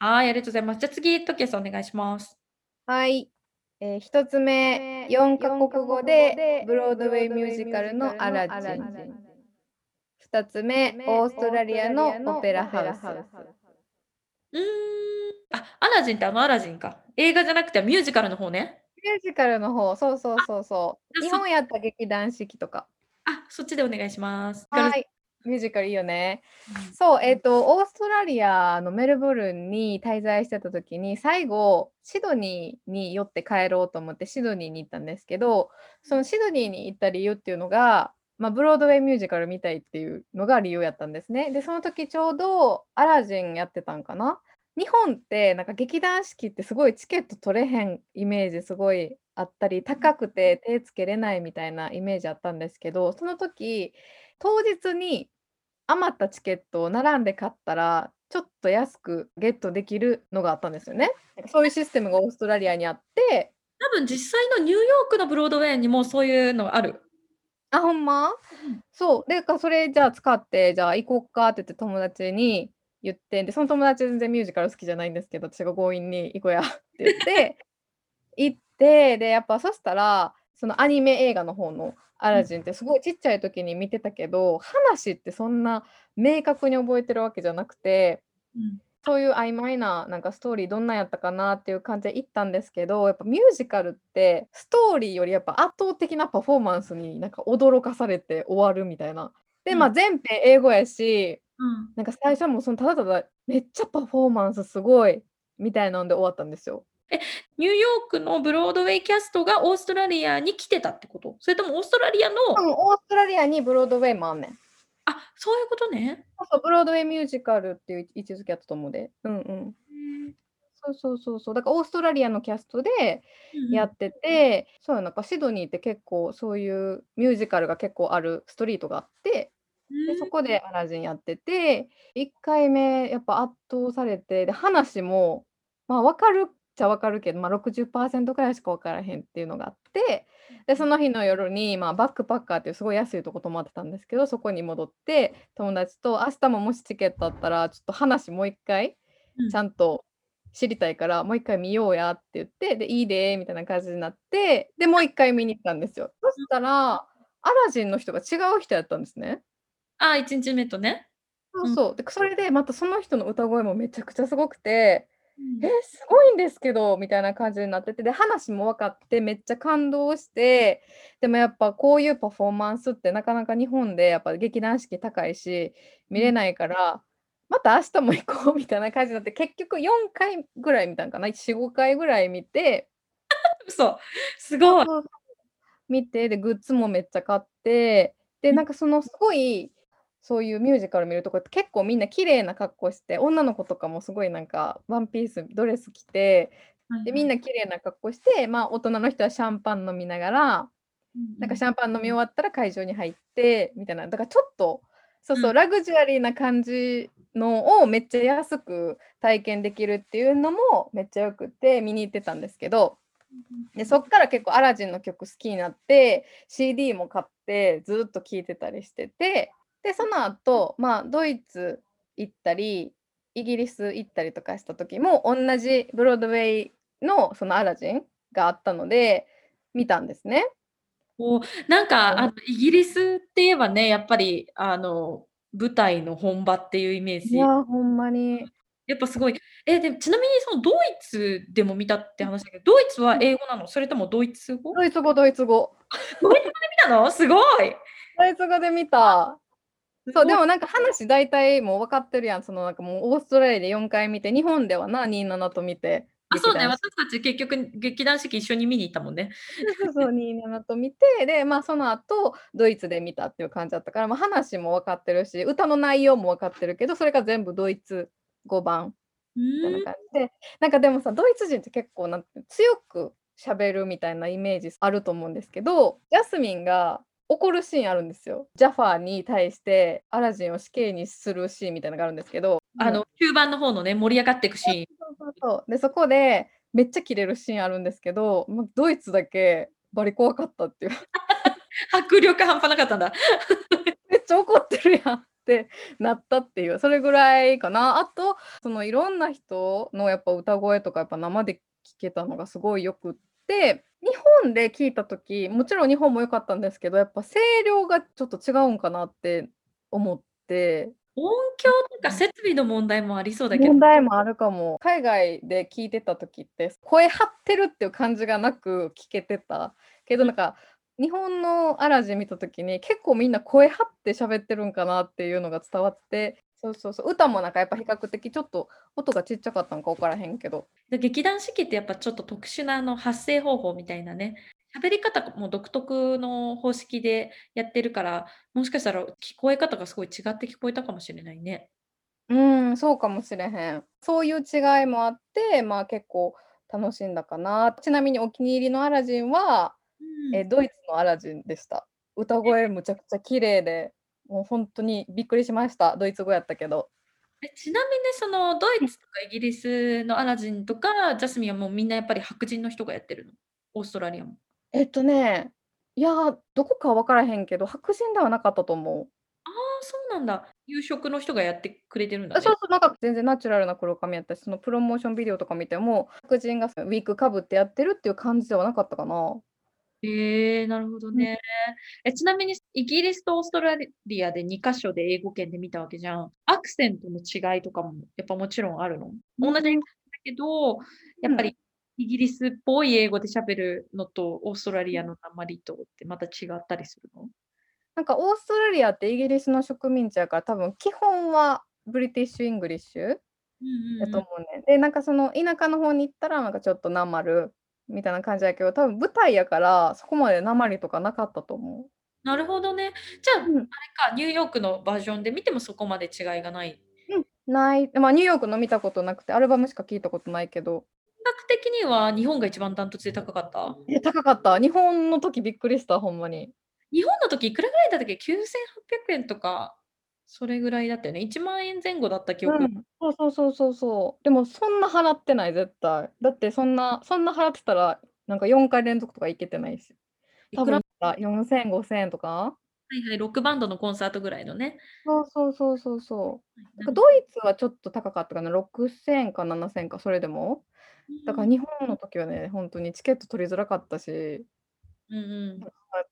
[0.00, 0.80] はい、ありがとうございます。
[0.80, 2.37] じゃ次、トキエスお願いします。
[2.88, 3.30] はい。
[3.80, 8.88] ええ、1つ目、4カ国語でブロードウェイミュージカルのアラジン。
[10.20, 13.06] 2つ目、オーストラリアのオペラハウス。
[14.52, 14.64] うーん。
[15.52, 17.04] あ、アラジンってあのアラジンか。
[17.18, 18.82] 映画じゃなくてミュージカルの方ね。
[19.04, 21.20] ミュージカルの方、そうそうあ、そうそう。
[21.20, 22.88] 日本やった劇団四季とか。
[23.26, 24.66] あ、そっちでお願いします。
[24.70, 25.06] はい。
[25.44, 26.42] ミュージカルいいよね。
[26.66, 26.98] うん。
[26.98, 35.70] そう、えっと、オーストラリアのメルボルンに滞在してた時に、最後、シドニーに寄って帰ろうと思ってシドニーに行ったんですけど、
[36.02, 41.50] そのシドニーに行った理由っていうのが、ま、ブロードウェイミュージカル見たいっていうのが理由やったんですね。
[41.52, 44.40] で、その時ちょうどアラジンやってたんかな？
[44.76, 50.04] 日本ってなんか劇団四季ってすごいチケット取れへんイメージすごいあったり、うん。
[50.04, 53.92] 高くて手つけれないみたいなイメージあったんですけど、その時、
[54.38, 55.28] 当日に
[55.86, 61.10] 余ったチケットを並んで買ったら、ちょっと安くゲットできるのがあったんですよね。
[61.46, 67.00] そういうシステムがオーストラリアにあって多分実際のニューヨークのブロードウェイにもそういうのある。
[67.70, 68.30] あ、ほんま？
[68.30, 68.34] うん。
[68.92, 72.70] そう、で、かそれじゃあ使って、じゃあ行こっかって言って友達に
[73.02, 77.58] 言って、で、その友達全然ミュージカル好きじゃないんですけど、私が強引に行こうやって言って
[78.36, 82.40] 行って、で、やっぱそしたら、そのアニメ映画の方のアうん。
[82.40, 85.84] ラジンってすごいちっちゃい時に見てたけど、話ってそんな
[86.16, 88.22] 明確に覚えてるわけじゃなくて
[88.54, 88.80] うん。
[89.04, 99.32] そういう曖昧な、なんかストーリーどんなんやったかなっていう感じで行ったんですけど、やっぱミュージカルって、ストーリーよりやっぱ圧倒的なパフォーマンスになんか驚かされて終わるみたいな。
[99.64, 99.94] で、ま、うん。
[99.94, 101.94] 全編英語やし、うん。
[101.96, 105.24] なんか最初もそのただただめっちゃパフォーマンスすごい
[105.58, 106.86] みたいなんで終わったんですよ。
[107.10, 107.20] え、
[107.56, 111.36] ニューヨークのブロードウェイキャストがオーストラリアに来てたってこと？
[111.40, 114.58] それともオーストラリアのうん、オーストラリアにブロードウェイもあんねん。
[115.06, 116.24] あ、そういうことね。
[116.38, 119.10] そうそう、ブロードウェイミュージカルっていう位置づけやったと思うで。
[119.24, 119.74] うんうん。
[120.74, 121.54] そうそうそうそう。
[121.54, 122.90] だからオーストラリアのキャストで
[123.54, 123.72] うんうん。
[123.74, 129.50] やってて、そうやなんかシドニーって結構そういうミュージカルが結構あるストリートがあって、
[130.06, 130.26] で、そ。
[130.26, 135.46] こでアラジンやってて、1回目やっぱ圧倒されて、で、話も、
[135.88, 140.26] ま、分かるっちゃ分かるけど、ま、60%くらいしか分からへんっていうのがあって、
[140.68, 148.98] で、その日の夜に、ま、バックパッカーっていうすごい安いとこ泊まってたんですけど、そこに戻って、友達と「明日ももしチケットあったら、ちょっと話もう1回
[149.36, 149.52] うん。
[149.52, 150.04] ちゃんと
[150.54, 156.12] 知りたいから、もう1回見ようや」って言って、で「いいで」みたいな感じになって、で、もう1回見に行ったんですよ。
[156.22, 156.48] そしうん。
[156.48, 156.94] たら、
[157.42, 159.42] アラジンの人が違う人やったんですね。
[160.00, 161.08] ああ、1日目とね。
[161.54, 161.62] うん。
[161.62, 161.96] そうそう。
[161.96, 165.08] で、くそれでまたその人の歌声もめちゃくちゃすごくて「え、
[165.38, 165.60] うん。
[165.82, 170.82] すごいんですけど」みたいな感じになってて、で、話も分かってめっちゃ感動して、
[171.20, 175.74] でもやっぱこういうパフォーマンスってなかなか日本でやっぱ劇団四季高いし、
[176.10, 176.16] うん。
[176.16, 177.02] 見れないから、
[177.48, 182.88] また明日も行こうみたいな感じになって、結局4回ぐらい見たんかな、4、5回ぐらい見て
[183.68, 183.98] 嘘、
[184.38, 184.86] すごい。
[185.88, 188.56] 見て、で、グッズもめっちゃ買って、で、うん。
[188.56, 189.72] なんかそのすごい、
[190.22, 196.50] そういうミュージカル見るとこって結構みんな綺麗な格好して、女の子とかもすごいなんかワンピース、ドレス着て、
[197.04, 197.28] で、みん。
[197.28, 200.70] な綺麗な格好して、ま、大人の人はシャンパン飲みながら。
[201.38, 204.82] なんかシャンパン飲み終わったら会場に入ってみたいな、だからちょっと、
[205.22, 205.54] そうそう、うん。
[205.54, 212.98] ラグジュアリーな感じのをめっちゃ安く体験できるっていうのもめっちゃ良くて見に行ってたんですけど、
[213.76, 213.86] で、うん。
[213.86, 219.52] そっから結構アラジンの曲好きになって、CD も買ってずっと聴いてたりしてて、
[219.84, 221.82] で、その後、ま、ドイツ
[222.16, 222.92] 行ったり、
[223.34, 229.26] イギリス行ったりとかした時も、おんなじブロードウェイのそのアラジンがあったので、
[229.74, 230.44] 見たんですね。
[231.20, 232.28] お、なんか、あうん。
[232.28, 237.26] の、イギリスって言えばね、やっぱり、あの、舞台の本場っていうイメージ。
[237.30, 238.50] いや、ほんまに。
[238.86, 239.38] やっぱすごい。
[239.66, 242.30] え、で、ちなみにそのドイツでも見たってうん。
[242.30, 243.22] 話だけど、ドイツはうん。
[243.22, 243.66] 英語なの？
[243.68, 244.74] それともドイツ語？
[244.74, 245.76] ドイツ語ドイツ語。
[245.90, 247.10] あ、ドイツ語で見たの？
[247.10, 247.76] すごい。
[248.16, 249.38] ドイツ語で見た。
[250.12, 250.34] そう、で。
[250.34, 259.30] もなんか話大体もう分かってるやん、そのなんかもうオーストラリアで4回見て、日本ではな、27と見て、あ、そうね、私たち結局劇団四季一緒に見に行ったもんね。
[259.82, 268.10] そうそうそう、27と見て、で、ま、その後ドイツで見たっていう感じだったから、ま、話も分かってるし、歌の内容も分かってるけど、それが全部ドイツ
[268.46, 268.94] 語版
[269.34, 269.84] ふみたいな。
[269.84, 278.48] 感じで、なんかでもさ、ドイツ人って結構なんて強く喋るみたいなイメージあると思うんですけど、ジャスミンが怒るシーンあるんですよ。
[278.54, 284.86] ジャファーに対してアラジンを死刑にするシーンみたいなのがあるんですけど、あの、中盤の方のね、盛り上がってくシーン。
[284.98, 285.70] そうそうそう。
[285.70, 290.92] で、そこでめっちゃキレるシーンあるんですけど、ドイツだけバリ怖かったっていう。
[291.92, 293.12] 迫力半端なかったんだ。
[294.10, 297.98] めっちゃ怒ってるやんってなったっていう、それぐらいかな。
[297.98, 301.60] あと、そのいろんな人のやっぱ歌声とかやっぱ生で聴
[301.98, 303.14] けたのがすごい良くっ
[303.46, 309.48] て、日本で聴いた時、もちろん日本も良かったんですけど、やっぱ声量がちょっと違うんかなって
[309.90, 310.92] 思って。
[311.20, 313.70] 音響とか設備の問題もありそうだけど。
[313.70, 314.78] 問題もあるかも。
[314.80, 319.74] 海外で聴いてた時って、声張ってるっていう感じがなく聴けてた。
[320.06, 320.28] けどうん。
[320.28, 320.56] なんか、
[321.00, 330.68] 日本のアラジン見た時に、結構みんな声張って喋ってるんかなっていうのが伝わって、そうそうそう、歌もなんかやっぱ比較的ちょっと音がちっちゃかったんか分からへんけど。
[330.90, 334.34] で、劇団四季ってやっぱちょっと特殊なあの発声方法みたいなね、
[334.76, 341.70] 喋り方も独特の方式でやってるから、もしかしたら聞こえ方がすごい違って聞こえたかもしれないね。
[342.28, 343.84] うーん、そうかもしれへん。
[344.02, 346.34] そういう違いもあって、まあ、結構
[346.72, 347.74] 楽しんだかな。
[347.80, 349.76] ちなみにお気に入りのアラジンは、
[350.34, 350.48] え、うん。
[350.48, 351.86] ドイツのアラジンでした。
[352.16, 352.38] 歌え。
[352.38, 353.92] 声むちゃくちゃ綺麗で、
[354.28, 355.96] もうほんとにびっくりしました。
[355.96, 356.90] ドイツ語やったけど。
[357.40, 363.32] え、ちなみにそのドイツとかイギリスのアラジンとか、ジャスミンはもうみんなやっぱり白人の人がやってるの？
[363.74, 364.38] オーストラリアも。
[364.72, 365.52] えっとね、
[365.94, 366.10] いや、
[366.54, 369.08] どこかは分からへんけど、白人ではなかったと思う。
[369.44, 370.48] ああ、そうなんだ。
[370.66, 372.54] 有色の人がやってくれてるんだあ、そね。
[372.54, 379.40] うそう、なんか全然ナチュラルな黒髪やったし、そのプロモーションビデオとか見ても、白人がウィッグかぶってやってるっていう感じではなかったかな。
[380.02, 381.28] へえ、なるほどうん。
[381.28, 381.38] ね。
[382.04, 386.32] え、ちなみにイギリスとオーストラリアで2箇所で英語圏で見たわけじゃん。
[386.46, 389.12] アクセントの違いとかもやっぱもちろんあるの？
[389.38, 389.86] 同じ英語だ
[390.24, 390.78] けど、
[391.22, 391.44] やっぱうん。
[391.44, 391.58] り
[391.98, 397.28] イギリスっぽい英語で喋るのと、オーストラリアの訛りとってまた違ったりするの？
[397.96, 403.18] なんかオーストラリアってイギリスの植民地やから、多分基本は British English
[403.60, 403.78] うんうんうん。
[403.98, 404.64] やと思うねん。
[404.66, 407.54] で、なんかその田舎の方に行ったら、なんかちょっとなまる
[407.88, 411.90] みたいな感じやけど、多分舞台やから、そこまで訛りとかなかったと思う。
[412.24, 412.92] なるほどね。
[413.22, 413.68] じゃあ、あれうん。
[413.94, 416.80] か、ニューヨークのバージョンで見てもそこまで違いがない？
[417.08, 417.90] うん、ない。
[417.94, 420.84] ま、ニューヨークの見たことなくて、アルバムしか聞いたことないけど。
[421.16, 423.76] 金額的には日本が一番ダントツで高かった？
[423.88, 424.58] え、高かった。
[424.58, 426.52] 日本の時びっくりした、ほんまに。
[426.92, 429.76] 日本の時いくらぐらいだったっけ？9800円とか、
[430.30, 431.20] それぐらいだったよね。
[431.22, 434.24] 1万円前後だった記憶うん、そうそうそうそうそう。
[434.24, 436.12] でもそんな払ってない、絶対。
[436.20, 439.96] だってそんなそんな払ってたら、なんか4回連続とか行けてないし。
[440.54, 442.58] 多分いくらあ、4000、5000とか？
[442.90, 444.78] はいはい、ロックバンドのコンサートぐらいのね。
[445.04, 446.48] そうそうそうそうそう。
[446.56, 450.64] はい、なんかドイツはちょっと高かったかな、6000か7000か、それでも。
[451.08, 451.50] うだからん。
[451.50, 454.46] 日本の時はね、ほんとにチケット取りづらかったし。
[455.10, 455.68] うんうん。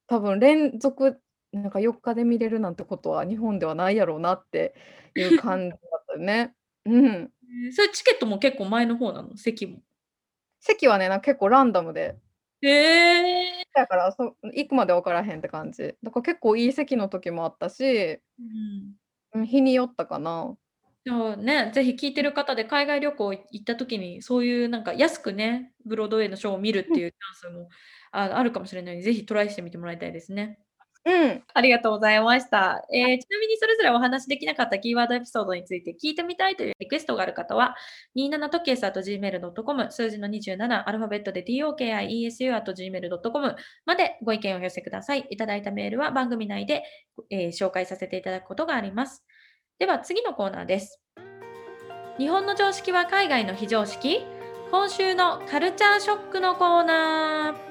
[0.08, 1.20] 多分連続、
[1.62, 4.74] なんか4日で見れるなんてことは日本ではないやろうなって
[5.14, 6.54] いう感じだったよね。
[6.84, 7.32] うん。
[7.64, 9.36] へえ、それチケットも結構前の方なの？
[9.36, 9.82] 席も。
[10.60, 12.16] 席はね、なん結構ランダムで。
[12.62, 12.68] へ
[13.60, 13.66] え。
[13.74, 15.94] だから、そ行くまで分からへんって感じ。
[16.02, 18.96] だから結構いい席の時もあったしうん。
[19.34, 20.56] うん、日によったかな。
[21.04, 26.94] じゃあ、ね、ぜひ聞いてる方で海外旅行行った時に、そういうなんか安くね、ブロードウェイのショーを見るっうん。
[26.94, 27.68] ていうチャンスも、
[28.10, 30.65] ああるかもしれないので、ぜひトライしてみてもらいたいですね。
[31.06, 31.42] うん。
[31.54, 32.84] ありがとうございました。
[32.92, 37.76] ええ、ちなみにそれぞれお話しできなかったキーワードエピソードについて聞いてみたいというリクエストがある方は、
[38.16, 45.24] 27tokyo@gmail.com 数字の27、アルファベットで tokiesu@gmail.com までご意見をお寄せください。
[45.30, 46.82] いただいたメールは番組内で、
[47.30, 49.24] ええ、紹介させていただくことがあります。
[49.78, 51.00] では次のコーナーです。
[52.18, 54.26] 日本の常識は海外の非常識？
[54.72, 57.65] 今週のカルチャーショックのコーナー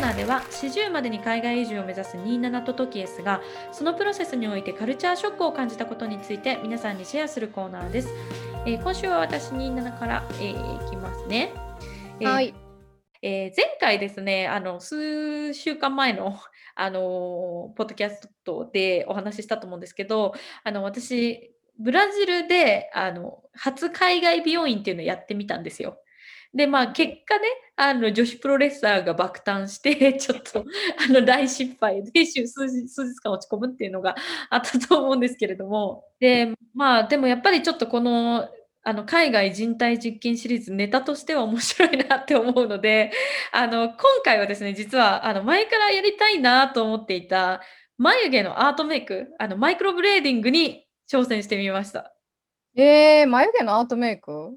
[0.00, 8.08] ナーでは、40までに海外移住を目指す27とトキエスが、そのプロセスにおいてカルチャーショックを感じたことについて皆さんにシェアするコーナーです。
[8.66, 11.52] えー、今週は私27から、えー、いきますね。
[12.18, 12.54] えー、はい。
[13.20, 16.38] えー、前回ですね、あの数週間前の
[16.74, 20.32] あのポッドキャストでお話ししたと思うんですけど、
[20.64, 25.98] あの私ブラジルであの初海外美容院っていうのをやってみたんですよ。
[26.52, 27.44] で、まあ、結果ね、
[27.76, 30.64] あの、女子プロレスラーが爆誕して、 ちょっと、
[31.08, 34.16] あの、大失敗で、 数日数日間落ち込むっていうのが
[34.50, 36.04] あったと思うんですけれども。
[36.18, 38.48] で、まあ、でもやっぱりちょっとこの、
[38.82, 43.12] あの、海外人体実験シリーズ、ネタとしては面白いなって思うので、
[43.52, 47.60] あの、今回はですね、実は、あの、前からやりたいなと思っていた、
[47.98, 52.14] 眉毛のアートメイク、あの、マイクロブレーディングに挑戦してみました。
[52.74, 54.56] ええ、眉毛のアートメイク？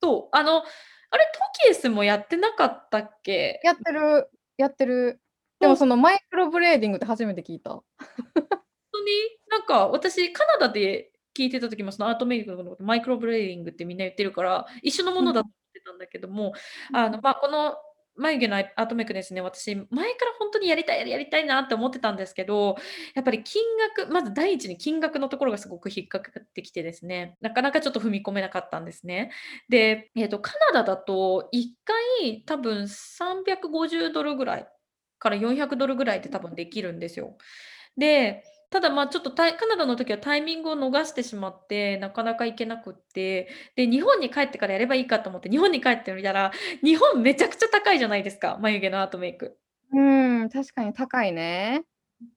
[0.00, 0.62] そう、あの
[1.10, 3.60] あれ、トキエスもやってなかったっけ？
[3.64, 5.20] やってる、やってる。
[5.60, 5.66] で。
[5.66, 7.70] もそのマイクロブレーディングって初めて聞いた。
[7.70, 9.12] ほんとに？
[9.50, 15.26] なんか私カナダで聞いてた時もそのアートメイクのことマイクロブレーディングってみんな言ってるから、一緒のもうん。
[15.26, 16.52] のだと思ってたんだけども、
[16.90, 16.96] うん。
[16.96, 17.76] あの、ま、この
[18.18, 22.76] 眉毛のアートメイクですね、私前からほんとにやりたいやりたいなって思ってたんですけど、
[23.14, 23.62] やっぱり金
[23.96, 29.30] 額まず第一に金額のところがすごく引っかかってきてですね、なかなかちょっと踏み込めなかったんですね。
[29.68, 31.68] で、えっとカナダだと1
[32.20, 34.68] 回多分350ドルぐらい
[35.18, 37.36] から400ドルぐらいで多分できるんですよ。
[37.96, 46.52] で、ただ、ま、ちょっとタイカナダの時はタイミングを逃してしまって、なかなか行けなくって、で、日本に帰ってからやればいいかと思って日本に帰ってみたら、
[46.82, 49.58] 日本めちゃくちゃ高いじゃないですか、眉毛のアートメイク。
[49.90, 51.84] うーん、確かに高いね。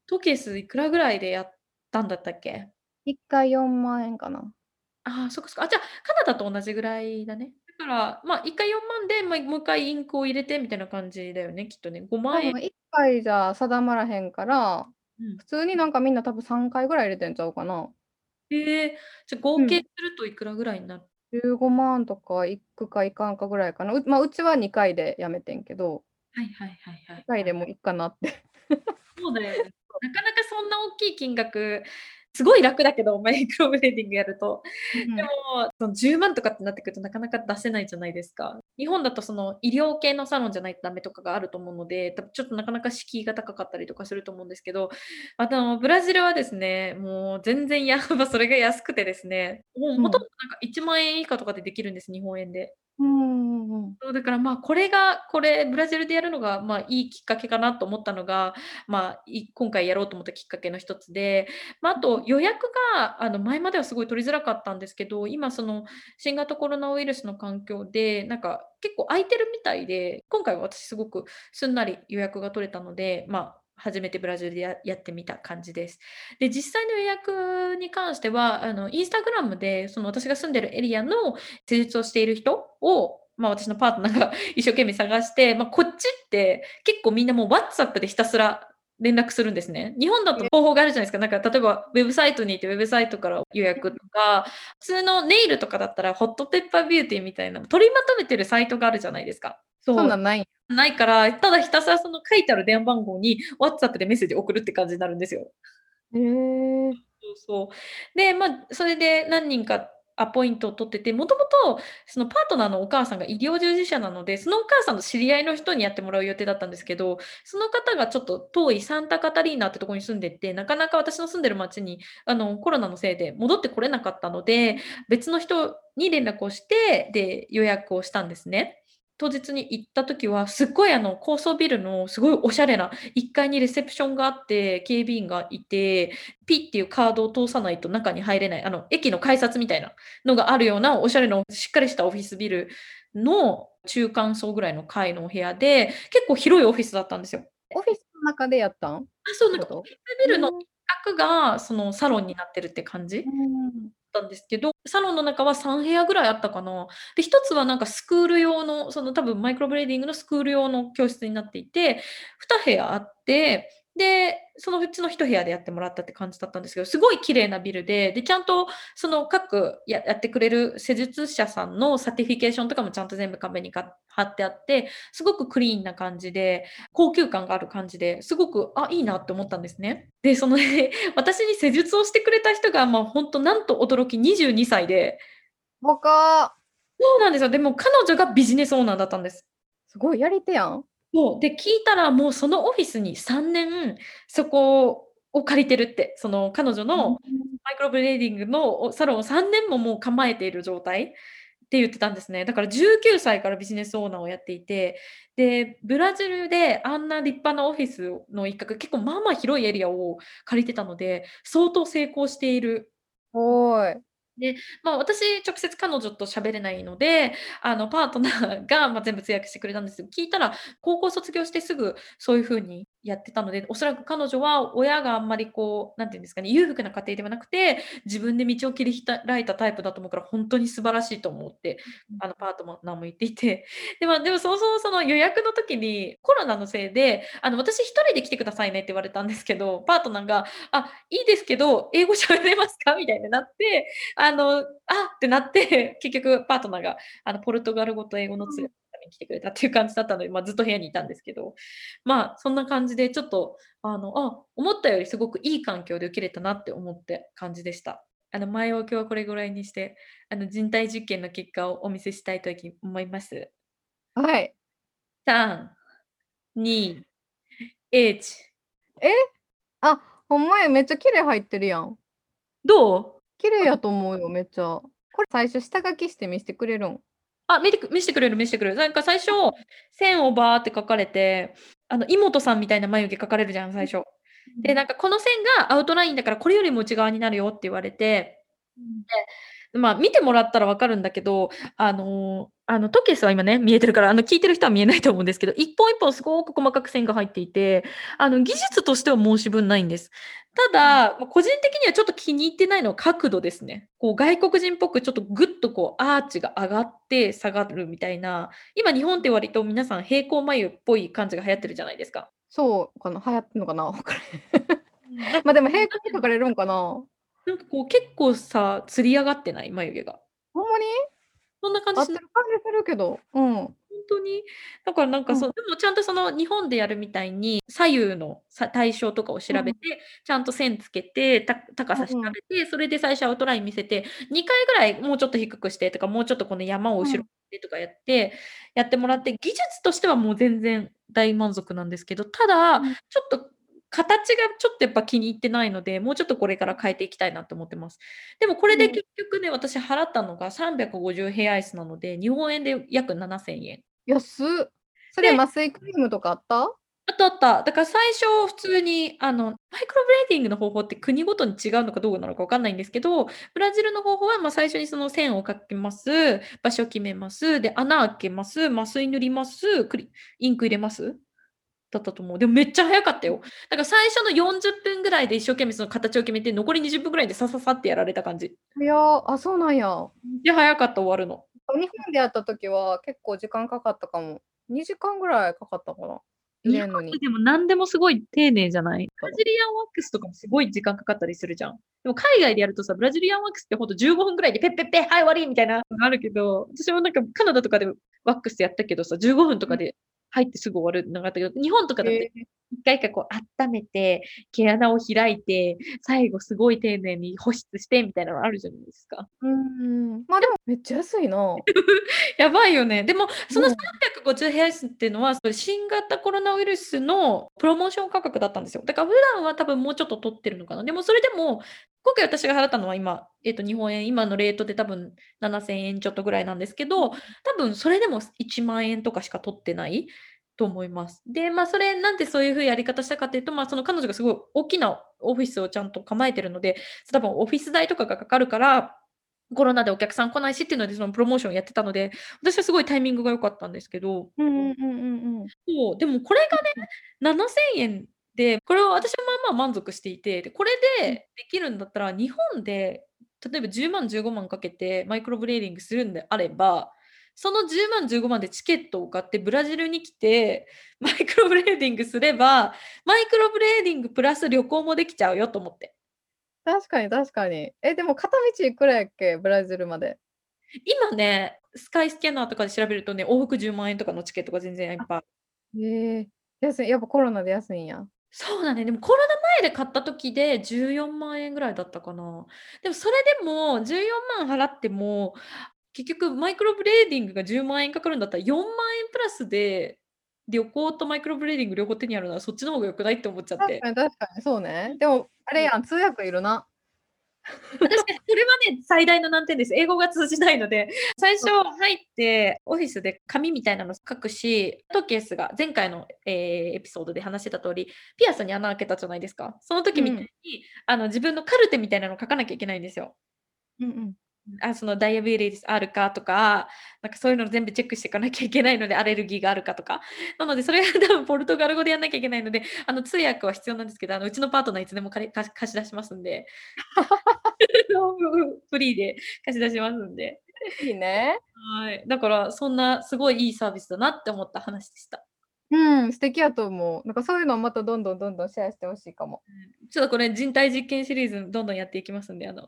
[0.08, 1.58] トキエスいくらぐらいでやっ
[1.91, 2.72] たんだったっけ
[3.06, 4.54] ？1回4万円かな。
[5.06, 5.63] ああ、そっかそっか。
[5.63, 7.52] あ、じゃ、カナダと同じぐらいだね。
[7.80, 12.02] だから、ま、1回4万で、ま、もう1回インクを入れてみたいな感じだよね、きっとね。
[12.02, 14.88] ごまんえん多分1回じゃ定まらへんから、
[15.22, 15.38] うん。
[15.38, 17.94] 普通になんかみんな多分3回ぐらい入れてんちゃうかな。
[18.50, 19.84] へえ、じゃ、合計うん。
[19.84, 23.94] するといくらぐらいにな15万とかいくかいかんかぐらいかな。
[23.94, 26.04] うま、うちは2回でやめてんけど。
[26.34, 27.22] はいはいはいはいはい。
[27.22, 28.44] 1回でもいっかなって。
[29.18, 29.72] そうだよね。
[29.90, 30.06] そう。
[30.08, 31.84] なかなかそんな大きい金額
[32.34, 34.63] すごい楽だけど、 マイクロブレーディングやると。
[34.94, 35.30] でも、
[35.80, 38.60] その10万とかってなってくるとなかなか出せないじゃないですか。
[38.78, 44.89] 日本だとその医療系のサロンじゃないとダメとかがあると思うので、ちょっとなかなか敷居が高かったりとかすると思うんですけど、
[45.38, 52.74] あとブラジルはですね、もう全然や、 まそれが安くてですね、もうほとんどなんか1万円以下とかでできるんです、日本円で。
[53.00, 53.31] うん
[53.72, 58.54] うんそうだからまあこれがこれブラジルでやるのがまあいいきっかけかなと思ったのが、
[58.86, 61.48] まあ、今回やろうと思ったきっかけの一つで、
[61.82, 62.64] まあ、あと予約
[62.96, 65.86] があの前まではすごい取りづらかったんですけど今その
[66.18, 76.00] 新型コロナウイルスの環境でなんか結構空いてるみたいで今回は私すごくすんなり予約が取れたのでまあ初めてブラジルでやってみた感じです。
[76.40, 81.36] で、実際の予約に関しては、あのインスタグラムでその私が住んでるエリアの
[81.68, 88.68] 施術をしている人をまあ、私のパートナーが一生懸命探して、まあ、こっちって結構みんなもう WhatsApp でひたすら
[89.00, 89.96] 連絡するんですね。
[90.00, 91.18] 日本だと方法があるじゃないですか。
[91.18, 94.46] なんか例えばウェブサイトに行ってウェブサイトから予約とか、
[94.80, 99.60] 普通のネイルとかだったらホットペッパービューティーみたいな取りまとめてるサイトがあるじゃないですか。
[99.82, 105.52] そうそんなんないないから、ただひたすらその書いてある電話番号に WhatsApp でメッセージ送るって感じになるんですよ。
[106.14, 106.94] へえー。
[107.22, 108.18] そうそう。
[108.18, 109.90] で、まあ、それで何人か
[110.22, 124.78] アポイントを取ってて、もともとそのパートナーのお母さんが医療従事者なので、そのお母さんの知り合いの人にやってもらう予定だったんですけど、その方がちょっと遠いサンタカタリーナってとこに住んでて、なかなか私の住んでる町にあのコロナのせいで戻ってこれなかったので、
[125.10, 128.81] 別の人に連絡をして、で、予約をしたんですね。
[129.22, 136.12] 当日に行った時は、すっごいあの高層ビルのすごいおしゃれな1階にレセプションがあって、警備員がいて、
[136.48, 139.92] ピッっていうカードを通さないと中に入れない、あの駅の改札みたいな
[140.26, 142.70] のがあるようなおしゃれなしっかりしたオフィスビル
[143.14, 147.46] の中間層ぐらいの階のお部屋で、結構広いオフィスだったんですよ。
[147.76, 148.96] オフィスの中でやったん？
[148.96, 149.04] あ
[149.38, 150.68] そう、なんかオフィスビルの一
[151.06, 153.20] 角がそのサロンになってるって感じ。
[153.20, 153.24] っ
[154.12, 156.88] たんですけど、サロンの中は3部屋ぐらいあったかな。
[157.15, 162.02] で、1つはなんかスクール用の、その多分マイクロブレーディングのスクール用の教室になっていて、
[162.39, 180.10] 2部屋あって、で、そのうちの一部屋でやってもらったって感じだったんですけど、すごい綺麗なビルで、で、ちゃんとその各ややってくれる施術者さんの certification とかもちゃんと全部壁に貼ってあって、すごくクリーンな感じで、高級感がある感じですごく、あ、いいなって思ったんですね。
[180.22, 185.20] で、そのね、 私に施術をしてくれた人が、まあ本当なんと驚き22歳で。
[185.82, 186.56] 若
[187.00, 187.50] そうなんですよ。
[187.50, 189.46] でも彼女がビジネスオーナーだったんです。
[189.88, 190.86] すごいやり手やん。
[191.13, 191.39] そう。
[191.39, 193.97] で、聞いたらもうそのオフィスに3年
[194.28, 197.12] そこを借りてるって、その彼女の
[197.63, 201.08] マイクロブレーディングのサロンを3年ももう構えている状態っ
[201.69, 202.45] て言ってたんですね。
[202.45, 205.00] だから19歳からビジネスオーナーをやっていて、
[205.36, 212.91] で、ブラジルであんな立派なオフィスの一角、結構まあまあ広いエリアを借りてたので、相当成功している。
[213.34, 214.11] おい。
[214.38, 231.78] で、まあ、私、直接彼女と喋れないので、あの、パートナーが、ま、全部通訳してくれたんですけど、聞いたら、高校卒業してすぐそういう風にやってたので、おそらく彼女は親があんまりこう、なんていうんですかね、裕福な家庭ではなくて、自分で道を切り開いたタイプだと思うから、本当に素晴らしいと思って、
[232.22, 233.65] あの、パートナーも言っていて、
[234.00, 242.96] で、ま、でもそもそもその予約の時に、コロナのせいで、あの、私1人で来てくださいねって言われたんですけど、パートナーが、あ、いいですけど、英語喋れますか？
[242.96, 243.88] みたいになって、
[244.24, 244.66] あの、あっ
[245.20, 248.74] てなって、 結局パートナーがあのポルトガル語と英語の通訳
[249.06, 251.56] に来てくれたっていう感じだったので、まあ、ずっと部屋にいたんですけど、
[252.06, 258.06] まあそんな感じでちょっとあのあ思ったよりすごくいい環境で受けれたなって思って感じでした。
[258.32, 259.98] あの前置きはこれぐらいにして
[260.30, 262.52] あの人体実験の結果をお見せしたいと
[262.84, 263.50] 思います。
[264.16, 264.56] はい。
[265.26, 265.72] 3、
[266.58, 267.04] 2、
[267.92, 268.38] 1。
[269.02, 269.10] え？
[269.82, 271.98] あ、ほんまや、めっちゃ綺麗入ってるやん。
[272.66, 273.21] どう？
[273.42, 274.80] 綺麗やと思うよ、めっちゃ。
[275.14, 277.00] これ最初下書きして見せてくれるん？
[277.48, 278.76] あ、見てく見してくれる見してくれる。
[278.78, 279.32] なんか最初、
[279.92, 281.56] 線をバーって書かれて、
[281.90, 284.04] あの、妹さんみたいな眉毛描かれるじゃん、最初。
[284.62, 288.40] で、なんかこの線がアウトラインだから、これよりも内側になるよって言われて、
[288.78, 288.84] で、
[289.74, 297.84] まあ、見てもらったら分かるんだけど、あのあの、トケスは今ね、見えてるから、あの、聞いてる人は見えないと思うんですけど、一本一本すごく細かく線が入っていて、
[298.18, 300.10] あの、技術としては申し分ないんです。
[300.74, 300.78] た
[301.12, 303.88] だ、ま、個人的にはちょっと気に入ってないのは角度ですね。
[303.98, 312.30] こう外国人っぽくちょっとぐっとこうアーチが上がって下がるみたいな、今日本って割と皆さん平行眉っぽい感じが流行ってるじゃないですか。
[312.50, 313.91] そうかな、流行ってんのかな。
[315.45, 317.04] ま、でも平行に描かれるんかな。
[317.46, 319.72] なんかこう結構さ、つり上がってない？
[319.72, 320.20] 眉毛が。
[320.54, 320.86] ほんまに？
[321.64, 323.54] そんな感じ合ってる感じするけど、うん。
[323.56, 323.76] ほん
[324.10, 324.44] 当に？
[324.86, 329.80] だからなんかそう、でもちゃんとその日本でやるみたいに、左右のさ対称とかを調べて、
[330.24, 338.34] ちゃんと線つけて、た高さ調べて、それで最初アウトライン見せて、2回ぐらいもうちょっと低くしてとか、もうちょっとこの山を後ろにとかやって、
[338.76, 343.51] やってもらって、技術としてはもう全然大満足なんですけど、ただ、ちょっと
[343.92, 348.00] 形がちょっとやっぱ気に入ってないので、もうちょっとこれから変えていきたいなと思ってます。
[348.39, 353.82] でもこれで結局ね、私払ったのが350ヘアアイスなので、日本円で約7000円。
[354.08, 354.48] 安っ。
[355.12, 356.62] それ麻酔クリームとかあった？
[356.64, 357.64] あったあった。
[357.64, 371.18] だから最初普通にあのマイクロブレーディングの方法って国ごとに違うのかどうなのかわかんないんですけど、ブラジルの方法はま最初にその線をかけます、場所決めます、で穴開けます、麻酔塗ります、クリインク入れます。
[371.92, 372.39] だったと思う。
[372.39, 373.42] でもめっちゃ早かったよ。
[373.70, 378.56] だから最初の40分ぐらいで一生懸命その形を決めて、残り20分ぐらいでさささってやられた感じ。
[378.80, 380.08] いやあ、そうなんや。
[380.44, 381.46] で、早かった終わるの。
[381.74, 384.42] 日本でやった時は結構時間かかったかも。
[384.72, 386.20] 2時間ぐらいかかったかな。
[386.64, 387.18] 入れのに。
[387.20, 389.08] でも何でもすごい丁寧じゃない？
[389.20, 391.78] ブラジリアンワックスとかもすごい時間かかったりするじゃん。
[392.04, 397.88] でも海外でやるとさ、ブラジリアンワックスってほんと15分ぐらいでペッペッペッはい終わりみたいなのがあるけど、私もなんかカナダとかで
[398.24, 399.96] ワックスやったけどさ、15分とかで
[400.32, 402.32] 入ってすぐ終わるのがあったけど、日本とかだって
[402.72, 409.28] 一回一回こう温めて、毛穴を開いて、最後すごい丁寧に保湿してみたいなのあるじゃないですか。
[409.42, 410.24] うん。
[410.28, 411.56] まあでもめっちゃ安いな。
[412.38, 413.04] やばいよね。
[413.04, 418.84] でもその350ヘアスっていうのは、新型コロナウイルスのプロモーション価格だったんですよ。
[418.86, 420.84] だから普段は多分もうちょっと取ってるのかな。
[420.84, 421.62] でもそれでも、
[422.04, 427.18] 今回私が払ったのは今、えっ、ー、と日本円、今のレートで多分7000円ちょっとぐらいなんですけど、多
[427.58, 430.08] 分それでも1万円とかしか取ってない
[430.58, 431.24] と思います。
[431.26, 436.76] で、まあ、それなんでそういう風やり方したかっていうと、まあ、その彼女がすごい大きなオフィスをちゃんと構えてるので、
[437.12, 438.97] 多分オフィス代とかがかかるから、
[439.54, 445.47] コロナでお客さん来ないしっていうので、そのプロモーションやってたので、私はすごいタイミングが良かったんですけど、うんうんうんうん。
[445.68, 446.58] そう、でもこれが
[447.28, 447.45] ね、7000
[447.78, 448.06] 円
[448.36, 450.72] で、これは私はまあまあ満足していて、で、これ
[451.02, 453.06] でできるんだったら、日本で
[453.50, 456.94] 例えば10万、15万かけてマイクロブレーディングするんであれば、
[457.36, 460.68] その10万、15万でチケットを買ってブラジルに来て、
[461.00, 462.76] マイクロブレーディングすれば、
[463.06, 465.96] マイクロブレーディングプラス旅行もできちゃうよと思って。
[466.64, 467.74] 確かに確かに。
[467.82, 469.38] え、でも片道いくらやっけ？
[469.38, 470.20] ブラジルまで。
[470.86, 475.24] 今ね、スカイスキャナーとかで調べるとね、往復10万円とかのチケットが全然いっぱ
[475.74, 475.82] い。
[475.84, 476.28] へえ
[476.60, 476.90] 安い。
[476.90, 478.06] やっぱコロナで安いんや。
[478.34, 478.86] そうだね。
[478.86, 482.46] でもコロナ前で買った時で14万円ぐらいだったかな。
[482.82, 485.34] でもそれでも14万払っても、
[485.94, 488.66] 結局マイクロブレーディングが10万円かかるんだったら4万
[489.00, 490.00] 円プラスで
[490.48, 493.80] 旅行とマイクロブレーディング両方手に入るならそっちの方が良くないって思っちゃっ確て。
[493.82, 494.96] かに確かに、そうね。
[494.98, 496.66] でも、あれやん、通訳いるな。
[497.44, 497.98] 私、それは
[498.70, 499.74] ね、最大の難点です。
[499.74, 507.88] 英語が通じないので、最初入って、オフィスで紙みたいなの書くし、トケースが前回の、えー、エピソードで話してた通り、
[508.18, 509.58] ピアスに穴開けたじゃないですか。
[509.62, 510.30] その時みたいに、うん、
[510.86, 513.16] あの自分のカルテみたいなの書かなきゃいけないんですよ。
[513.80, 514.14] うんうん
[514.62, 516.12] あそのダイアベリティスあるか？
[516.12, 516.68] とか、
[517.02, 519.76] なんかそういうの全部チェックしていかなきゃいけないので、アレルギーがあるか？
[519.76, 520.02] とか。
[520.39, 526.46] なので、それが多分ポルトガル語でやんなきゃいけないので、あの通訳は必要なんですけど、あのうちのパートナーいつでも貸し出しますんで、
[528.72, 529.16] フリーで
[529.46, 530.42] 貸し出しますんで。
[530.84, 531.39] いいね。
[531.80, 532.04] はい。
[532.08, 535.26] だから、そんなすごいいいサービスだなって思った話でした。
[535.72, 535.78] う
[536.08, 537.08] ん、素敵やと思う。
[537.08, 539.42] なんかそういうのをまたどんどんどんどんシェアしてほしいかも。
[539.89, 542.66] ちょっとこれ人体実験シリーズどんどんやっていきますんで、あの。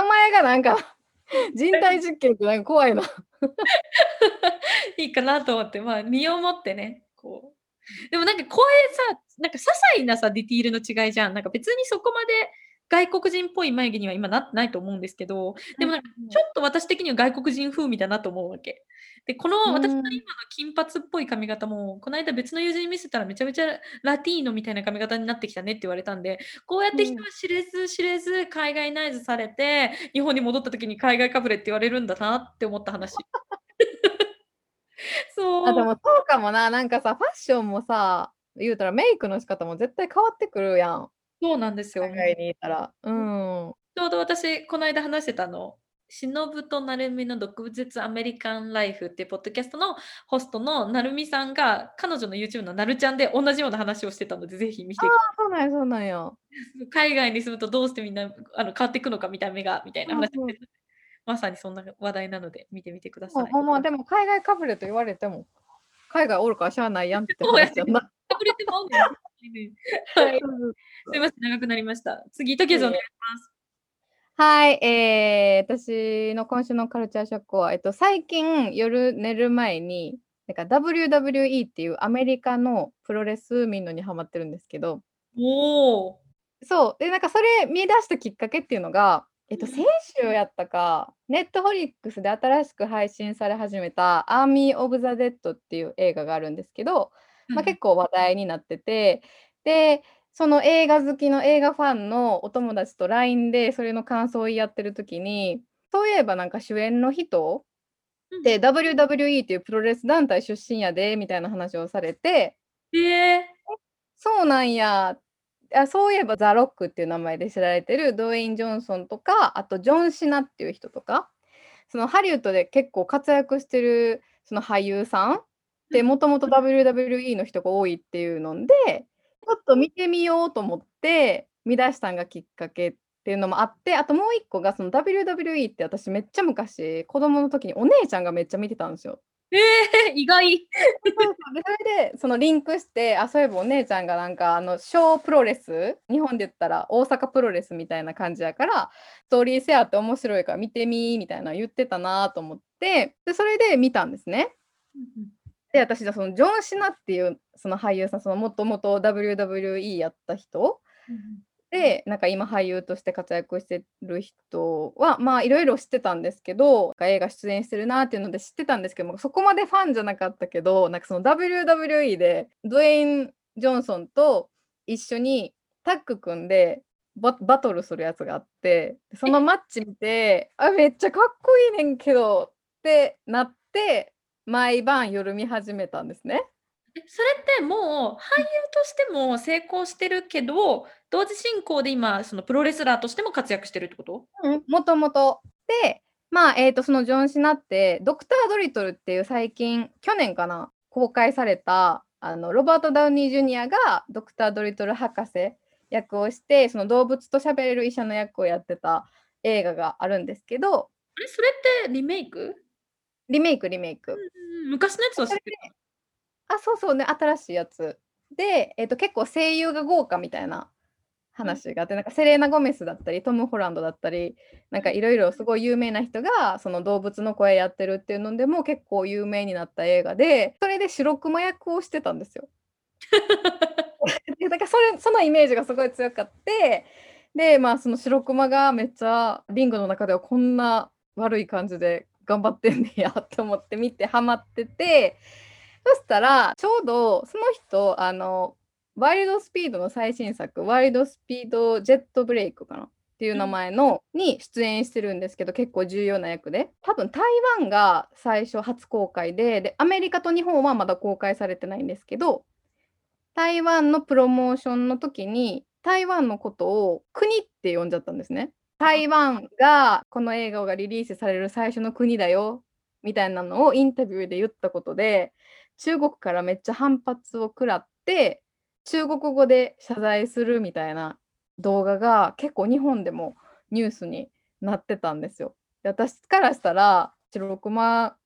[0.00, 0.96] 名前がなんか
[1.54, 3.02] 人体実験ってなんか怖いな
[4.96, 8.10] いいかなと思って、まあ、身をもってね、こう。
[8.10, 8.64] でもなんか声
[9.10, 11.34] さ、なんか些細なさ、ディティールの違いじゃん。
[11.34, 12.50] なんか別にそこまで
[12.88, 18.84] 外国人っぽい眉毛には今なってないと思うんですけど、でもなんかちょっと私的には外国人風味だなと思うわけ。
[19.26, 20.10] で、この私の今の
[20.48, 23.66] 金髪っぽい髪型も、この間別の友人に見せたらめちゃめちゃ
[24.02, 33.14] ラティーノみたいな髪型になってきたねって言われたんで、こうやって人は知れず知れず海外ナイズされて、日本に戻った時に海外かぶれって言われるんだなって思った話。
[35.34, 36.70] そあ、でもそうかもな。
[36.70, 41.10] なんかさ、ファッションもさ、言うたらメイクの仕方も絶対変わってくるやん。
[41.42, 42.04] そうなんですよ。
[42.04, 42.92] 海外にいたら。
[43.02, 43.74] うん。
[43.96, 45.76] ちょうど私、この間話してたの、
[46.10, 49.96] しのぶとなるみの毒舌アメリカンライフっていうポッドキャストの
[50.26, 56.30] ホストのなるみさんが彼女の YouTube のなるちゃんで同じような話をしてたのでぜひ見てああそうなんやそうなんや
[56.90, 60.58] 海外に住むとどうしてみんなあの変わっていくのか見た目がみたいな話で
[61.24, 63.52] まさにそんな話題なので見てみてください。
[63.52, 65.46] まあでも海外かぶれと言われても
[66.08, 68.00] 海外おるからしゃあないやんって話やな。
[68.00, 68.98] かぶれてもね。
[70.16, 70.40] はい。
[70.40, 70.44] す
[71.12, 72.24] みません長くなりました。
[72.32, 73.59] 次、時計お願いします。
[74.42, 80.16] はい、えー、私の今週のカルチャーショックは、えっと、最近夜寝る前に、
[80.46, 85.02] なんか WWE っていうアメリカのプロレス見んのにハマってるんですけど、
[85.38, 86.20] おお。
[86.62, 89.84] そう、で、なんかそれ見出したきっかけっていうのが、えっと、先
[90.18, 97.12] 週やったか、ネットフリックスで新しく配信され始めたアーミー・オブ・ザ・デッドっていう映画があるんですけど、
[97.48, 99.20] まあ、結構話題になってて、
[99.64, 105.60] で、その映画好きの映画ファンのお友達と LINE でそれの感想を言い合ってる時に、
[105.92, 107.64] そういえばなんか主演の人
[108.44, 112.56] で、WWE っていうプロレス団体出身やでみたいな話をされて、
[112.94, 113.40] えー、
[114.16, 115.18] そうなんや。
[115.72, 121.30] あそういえばザ・ロックっていう名前で知られてるドウェイン・ジョンソンとかあとジョン・シナっていう人とか
[121.90, 125.40] そのハリウッドで結構活躍してるその俳優さん
[125.90, 139.20] でもともと WWE の人が多いっていうのでちょっと見てみようと思って見出したんがきっかけっていうのもあってあともう一個がその WWE って私めっちゃ昔子供の時にお姉ちゃんがめっちゃ見てたんですよ。
[139.52, 140.64] えー、意外で
[141.04, 148.90] それでそのリンクしてあそういえばお姉ちゃんがなんかあの小プロレス日本で言ったら大阪プロレスみたいな感じやから
[149.26, 154.54] ストーリーセアって面白いから見てみみたいな言ってたなと思ってでそれで見たんですね。
[155.72, 160.80] で私そのジョン・シナっていうその俳優さんそのもともと WWE やった人、
[161.70, 174.50] でなんか今俳優として活躍してる人はまあいろいろ知ってたんですけど映画出演してるなっていうので知ってたんですけどそこまでファンじゃなかったけどなんかその WWE でドウェイン・ジョンソンと
[174.86, 175.54] 一緒に
[175.84, 176.82] タッグ組んで
[177.16, 182.52] バトルするやつがあってそのマッチ見てあめっちゃかっこいいねんけどっ
[182.82, 184.12] てなって
[184.46, 186.42] 毎晩夜見始めたんですね。
[186.96, 194.26] え、それってもう俳優としても成功してるけど、同時進行で今そのプロレスラーとしても活躍してるってこと？
[194.42, 195.40] うん、もともと。
[195.82, 205.54] で、まあ、えっと、そのジョン・シナって、ドクター・ドリトルっていう最近、去年かな、公開された、あの、ロバート・ダウニー・ジュニアがドクター・ドリトル博士
[205.90, 209.06] 役をして、その動物と喋れる医者の役をやってた
[209.42, 212.54] 映画があるんですけどあれ、それってリメイク？
[213.30, 214.12] リメイクリメイク。
[214.12, 215.56] うん、昔のやつは知ってる。
[216.48, 217.98] あ、そうそうね、新しいやつ。
[218.36, 220.68] で、えっと、結構声優が豪華みたいな
[221.32, 224.36] 話があって、なんかセレーナ・ゴメスだったり、トム・ホランドだったり、
[224.70, 232.48] なんかいろいろすごい有名な人が、その動物の声やってるっていうのでも結構有名になった映画で、それで白熊役をしてたんですよ。
[234.50, 236.84] だからそれそのイメージがすごい強かって、
[237.34, 245.18] で、まあその白熊がめっちゃリングの中ではこんな悪い感じで頑張ってんねやって思って見てハマってて、
[245.84, 248.56] そしたら、ちょうどその人、あの、
[248.94, 256.70] ワイルドスピードの最新作、ワイルドスピードジェットブレイクかなっていう名前の、に出演してるんですけど、結構重要な役で。
[256.82, 257.22] 多分台
[257.58, 262.44] 湾が最初初公開で、で、アメリカと日本はまだ公開されてないんですけど、
[263.34, 268.52] 台湾のプロモーションの時に、台湾のことを国って呼んじゃったんですね。
[268.80, 272.64] 台湾がこの映画がリリースされる最初の国だよ
[273.02, 275.34] みたいなのをインタビューで言ったことで
[275.76, 278.40] 中国からめっちゃ反発を食らって
[278.86, 281.18] 中国語で謝罪するみたいな
[281.58, 283.36] 動画が結構日本でも
[283.70, 284.30] ニュースに
[284.62, 285.54] なってたんですよ。
[285.82, 288.16] で私からしたら白熊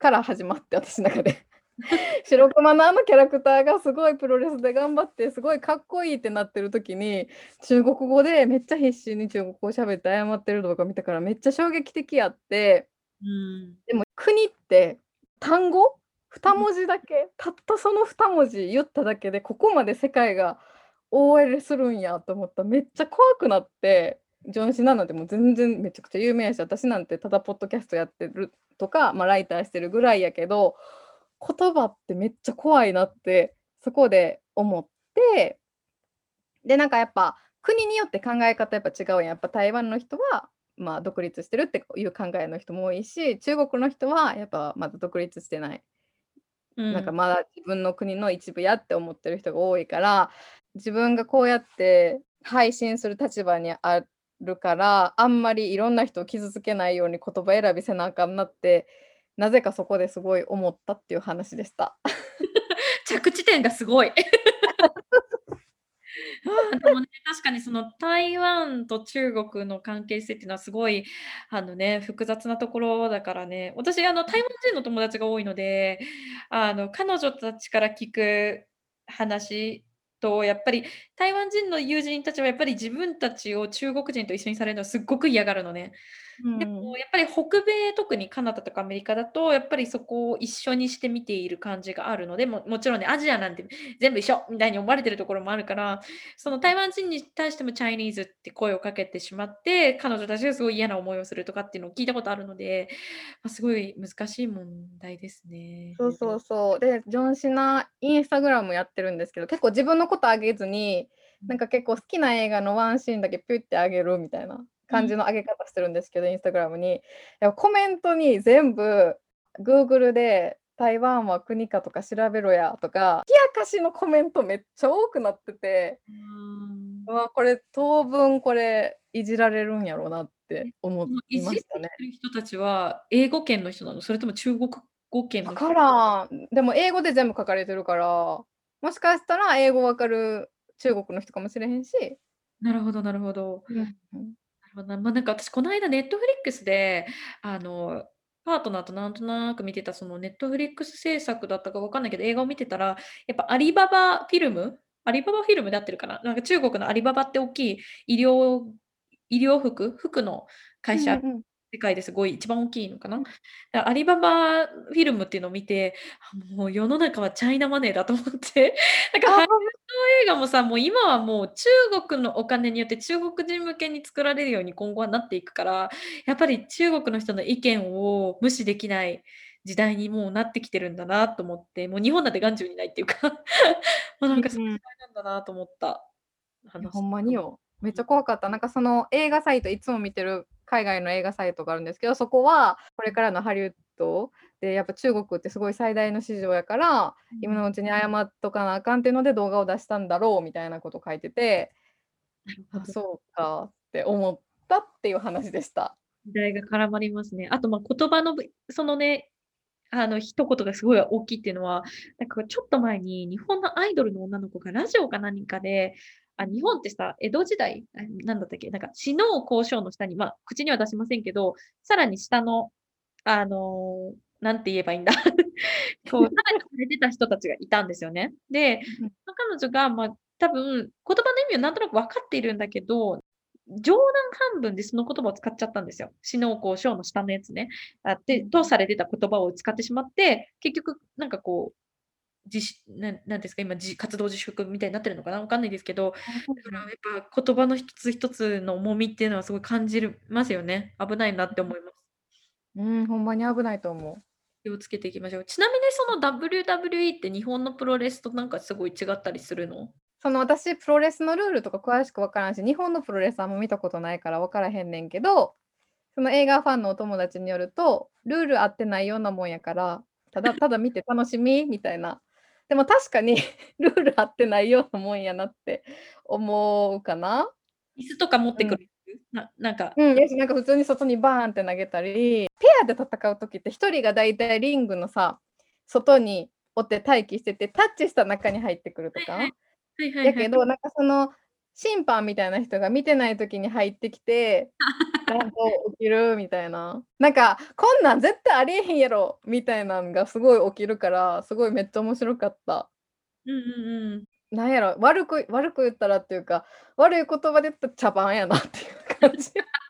[0.00, 1.46] から始まって私の中で
[2.24, 7.28] 白熊のあのキャラクターがすごいプロレスで頑張ってすごいかっこいいってなってる時に
[7.62, 12.88] 中国語でめっちゃ必死に中国語喋って謝ってる動画見たからめっちゃ衝撃的やって、
[13.22, 14.98] うん、でも国って
[15.38, 15.96] 単語
[16.30, 17.28] ？2文字だけ？
[17.36, 20.58] たったその2文字言っただけでここまで世界が
[21.10, 22.62] OL するんやと思った。
[22.62, 30.76] らめっちゃ怖くなってジョン・シナなんてもう全然めちゃくちゃ有名やし私なんてただポッドキャストやってるとか、まあ、ライターしてるぐらいやけど
[31.40, 35.58] 言葉ってめっちゃ怖いなってそこで思って
[36.64, 39.24] でなんかやっぱ国によって考え方やっぱ違うやん。
[39.24, 45.82] やっぱ台湾の人はまあ独立してるっていう考えの人も多いし中国の人はやっぱまだ独立してない。
[46.76, 50.30] なんかまだ自分の国の一部やって思ってる人が多いから
[50.74, 54.02] 自分がこうやって配信する立場にあ
[54.40, 58.86] るからあんまりいろんな人を傷つけないように言葉選びせなあかんなって
[59.40, 61.98] なぜかそこですごい思ったっていう話でした。
[63.08, 64.12] 着地点がすごい。
[66.84, 71.06] でもね、確かにその台湾と中国の関係性っていうのはすごい
[71.48, 73.72] あのね、複雑なところだからね。
[73.76, 76.00] 私あの台湾人の友達が多いので、
[76.50, 78.66] あの彼女たちから聞く
[79.06, 79.86] 話
[80.20, 80.84] と、やっぱり
[81.16, 85.92] 台湾人の友人たちはやっぱり自分たちを中国人と一緒にされるのはすっごく嫌がるのね。
[86.58, 93.66] でもやっぱり北米、特にカナダとかアメリカだと、やっぱりそこを一緒にして見ている感じがあるので、ももちろんね、アジアなんて
[94.00, 96.00] 全部一緒みたいに思われてるところもあるから、
[96.36, 102.88] その台湾人に対してもチャイニーズって声をかけてしまって、彼女たちがすごい嫌な思いをするとかっていうのを聞いたことあるので、
[103.42, 104.66] まあ、すごい難しい問
[104.98, 105.94] 題ですね。
[105.98, 106.80] そうそうそう。
[106.80, 111.08] で、ジョン・シナ、インスタグラムやってるんですけど、結構自分のことあげずに、
[111.46, 117.00] なんか結構好きな映画のワンシーンだけピュッてあげるみたいな感じの上げ方してるんですけど、インスタグラムに。
[117.56, 119.16] コメントに全部
[119.58, 126.00] Google で台湾は国かとか調べろやとか、冷やかしのコメントめっちゃ多くなってて、
[127.06, 131.90] うわ、これ当分これいじられるんやろうなって思いましたね。
[132.00, 134.00] い人たちは英語圏の人なの？
[134.00, 134.68] それとも中国
[135.10, 138.40] 語圏の人からでも英語で全部書かれてるから、
[138.82, 142.18] もしかしたら英語わかる中国の人かもしれへんし。
[142.60, 143.64] なるほどなるほど。
[143.68, 143.80] う
[144.18, 144.34] ん
[144.74, 144.96] ほどな。
[144.98, 147.06] ま、なんか私この間ネットフリックスで、
[147.42, 148.04] あの、
[148.44, 154.78] パートナーとなんとなく見てたそのネットフリックス制作だったかわかんないけど、映画を見てたら、やっぱアリババフィルム？
[155.04, 158.62] アリババフィルムで合ってるかななんか中国のアリババって大きい医療
[159.28, 159.96] 医療服？
[159.98, 160.46] 服の
[160.82, 161.20] 会社。
[161.72, 163.22] 世界ですごい一番大きいのかな？
[163.72, 165.94] アリババフィルムっていうのを見て、
[166.56, 168.74] もう世の中はチャイナマネーだと思って、
[169.14, 169.54] なんかハリウッド
[170.24, 175.90] 映画もさ、もう今はもう中国のお金によって中国人向けに作られるように今後はなっていくから、
[176.26, 179.22] やっぱり中国の人の意見を無視できない
[179.64, 183.14] 時代にもうなってきてるんだなと思って、もう日本なんて眼中にないっていうか、
[184.18, 186.04] ま、なんかそういう時代なんだなと思った。
[186.92, 187.60] ほんまによ。
[187.80, 188.48] めっちゃ怖かった。
[188.48, 201.72] なんかその映画サイトいつも見てる海外の映画サイトがあるんですけどそこはこれからのハリウッドでやっぱ中国ってすごい最大の市場やから、今のうちに謝っとかなあかんっていうので動画を出したんだろうみたいなこと書いてて
[202.72, 205.96] あそうかって思ったっていう話でした。
[206.26, 207.48] 時代が絡まりますね。
[207.50, 208.36] あとまあ言葉の
[208.68, 209.30] そのね
[209.90, 211.82] あの一言がすごい大きいっていうのは、
[212.18, 215.94] なんかちょっと前に日本のアイドルの女の子がラジオか何かで、
[216.36, 217.84] あ日本ってさ、江戸時代、
[218.24, 222.70] なんだったっけ、なんか、死の交渉の下に、まあ、口には出しませんけど、さらに下の、
[223.24, 225.12] あのー、なんて言えばいいんだ
[226.10, 228.32] こう、さらにされてた人たちがいたんですよね。
[228.50, 228.80] で、
[229.26, 233.20] 彼女が、まあ、多分、言葉の意味をなんとなく分かっているんだけど、
[233.68, 234.02] 冗談
[234.54, 236.12] 半分でその言葉を使っちゃったんですよ。
[236.22, 237.68] 死の交渉の下のやつね。
[238.02, 241.79] あって、とされてた言葉を使ってしまって、結局、なんかこう、
[242.52, 250.94] 自ななんですか、今じ活動自粛みたいになってるのかな、わかんないですけど、だからやっぱ言葉の一つ一つの重みっていうのはすごい感じるますよね。
[250.98, 251.94] 危ないなって思います。
[252.76, 254.22] うん、ほんまに危ないと思う。
[254.62, 255.44] 気をつけていきましょう。
[255.44, 259.92] ちなみにその WWE って日本のプロレスとなんかすごい違ったりするの？
[260.22, 265.54] その私プロレスのルールとか詳しく分からんし、日本のプロレスあんま見たことないから分からへんねんけど、
[266.14, 272.20] その映画ファンのお友達によると、ルール合ってないようなもんやから、ただただ見て楽しみみたいな
[272.70, 273.34] でも確かに
[273.80, 275.82] ルール合ってないようなもんやなって
[276.24, 277.50] 思うかな。
[277.98, 279.92] 椅子とか持ってくる、うん、ななんか。
[279.96, 285.40] うん、なんか普通に外にバーンって投げたり、ペアで戦う時って1人がだいたいリングのさ、
[285.88, 289.32] 外におって待機してて、タッチした中に入ってくるとか。
[289.32, 289.52] はい
[289.98, 291.32] はいはい、やけど、なんかその
[291.74, 294.70] 審判みたいな人が見てない時に入ってきて、
[295.28, 295.56] ちゃんと
[295.92, 297.02] 起きるみたいな。
[297.18, 302.90] なんか、こんなん絶対ありえへんやろみたいなのがすごい起きるから、すごいめっちゃ面白かった。
[303.46, 304.24] うんうんうん。
[304.56, 306.66] なんやろ、悪く悪く言ったらっていうか、
[306.96, 309.50] 悪い言葉で言ったら茶番やなっていう感じ。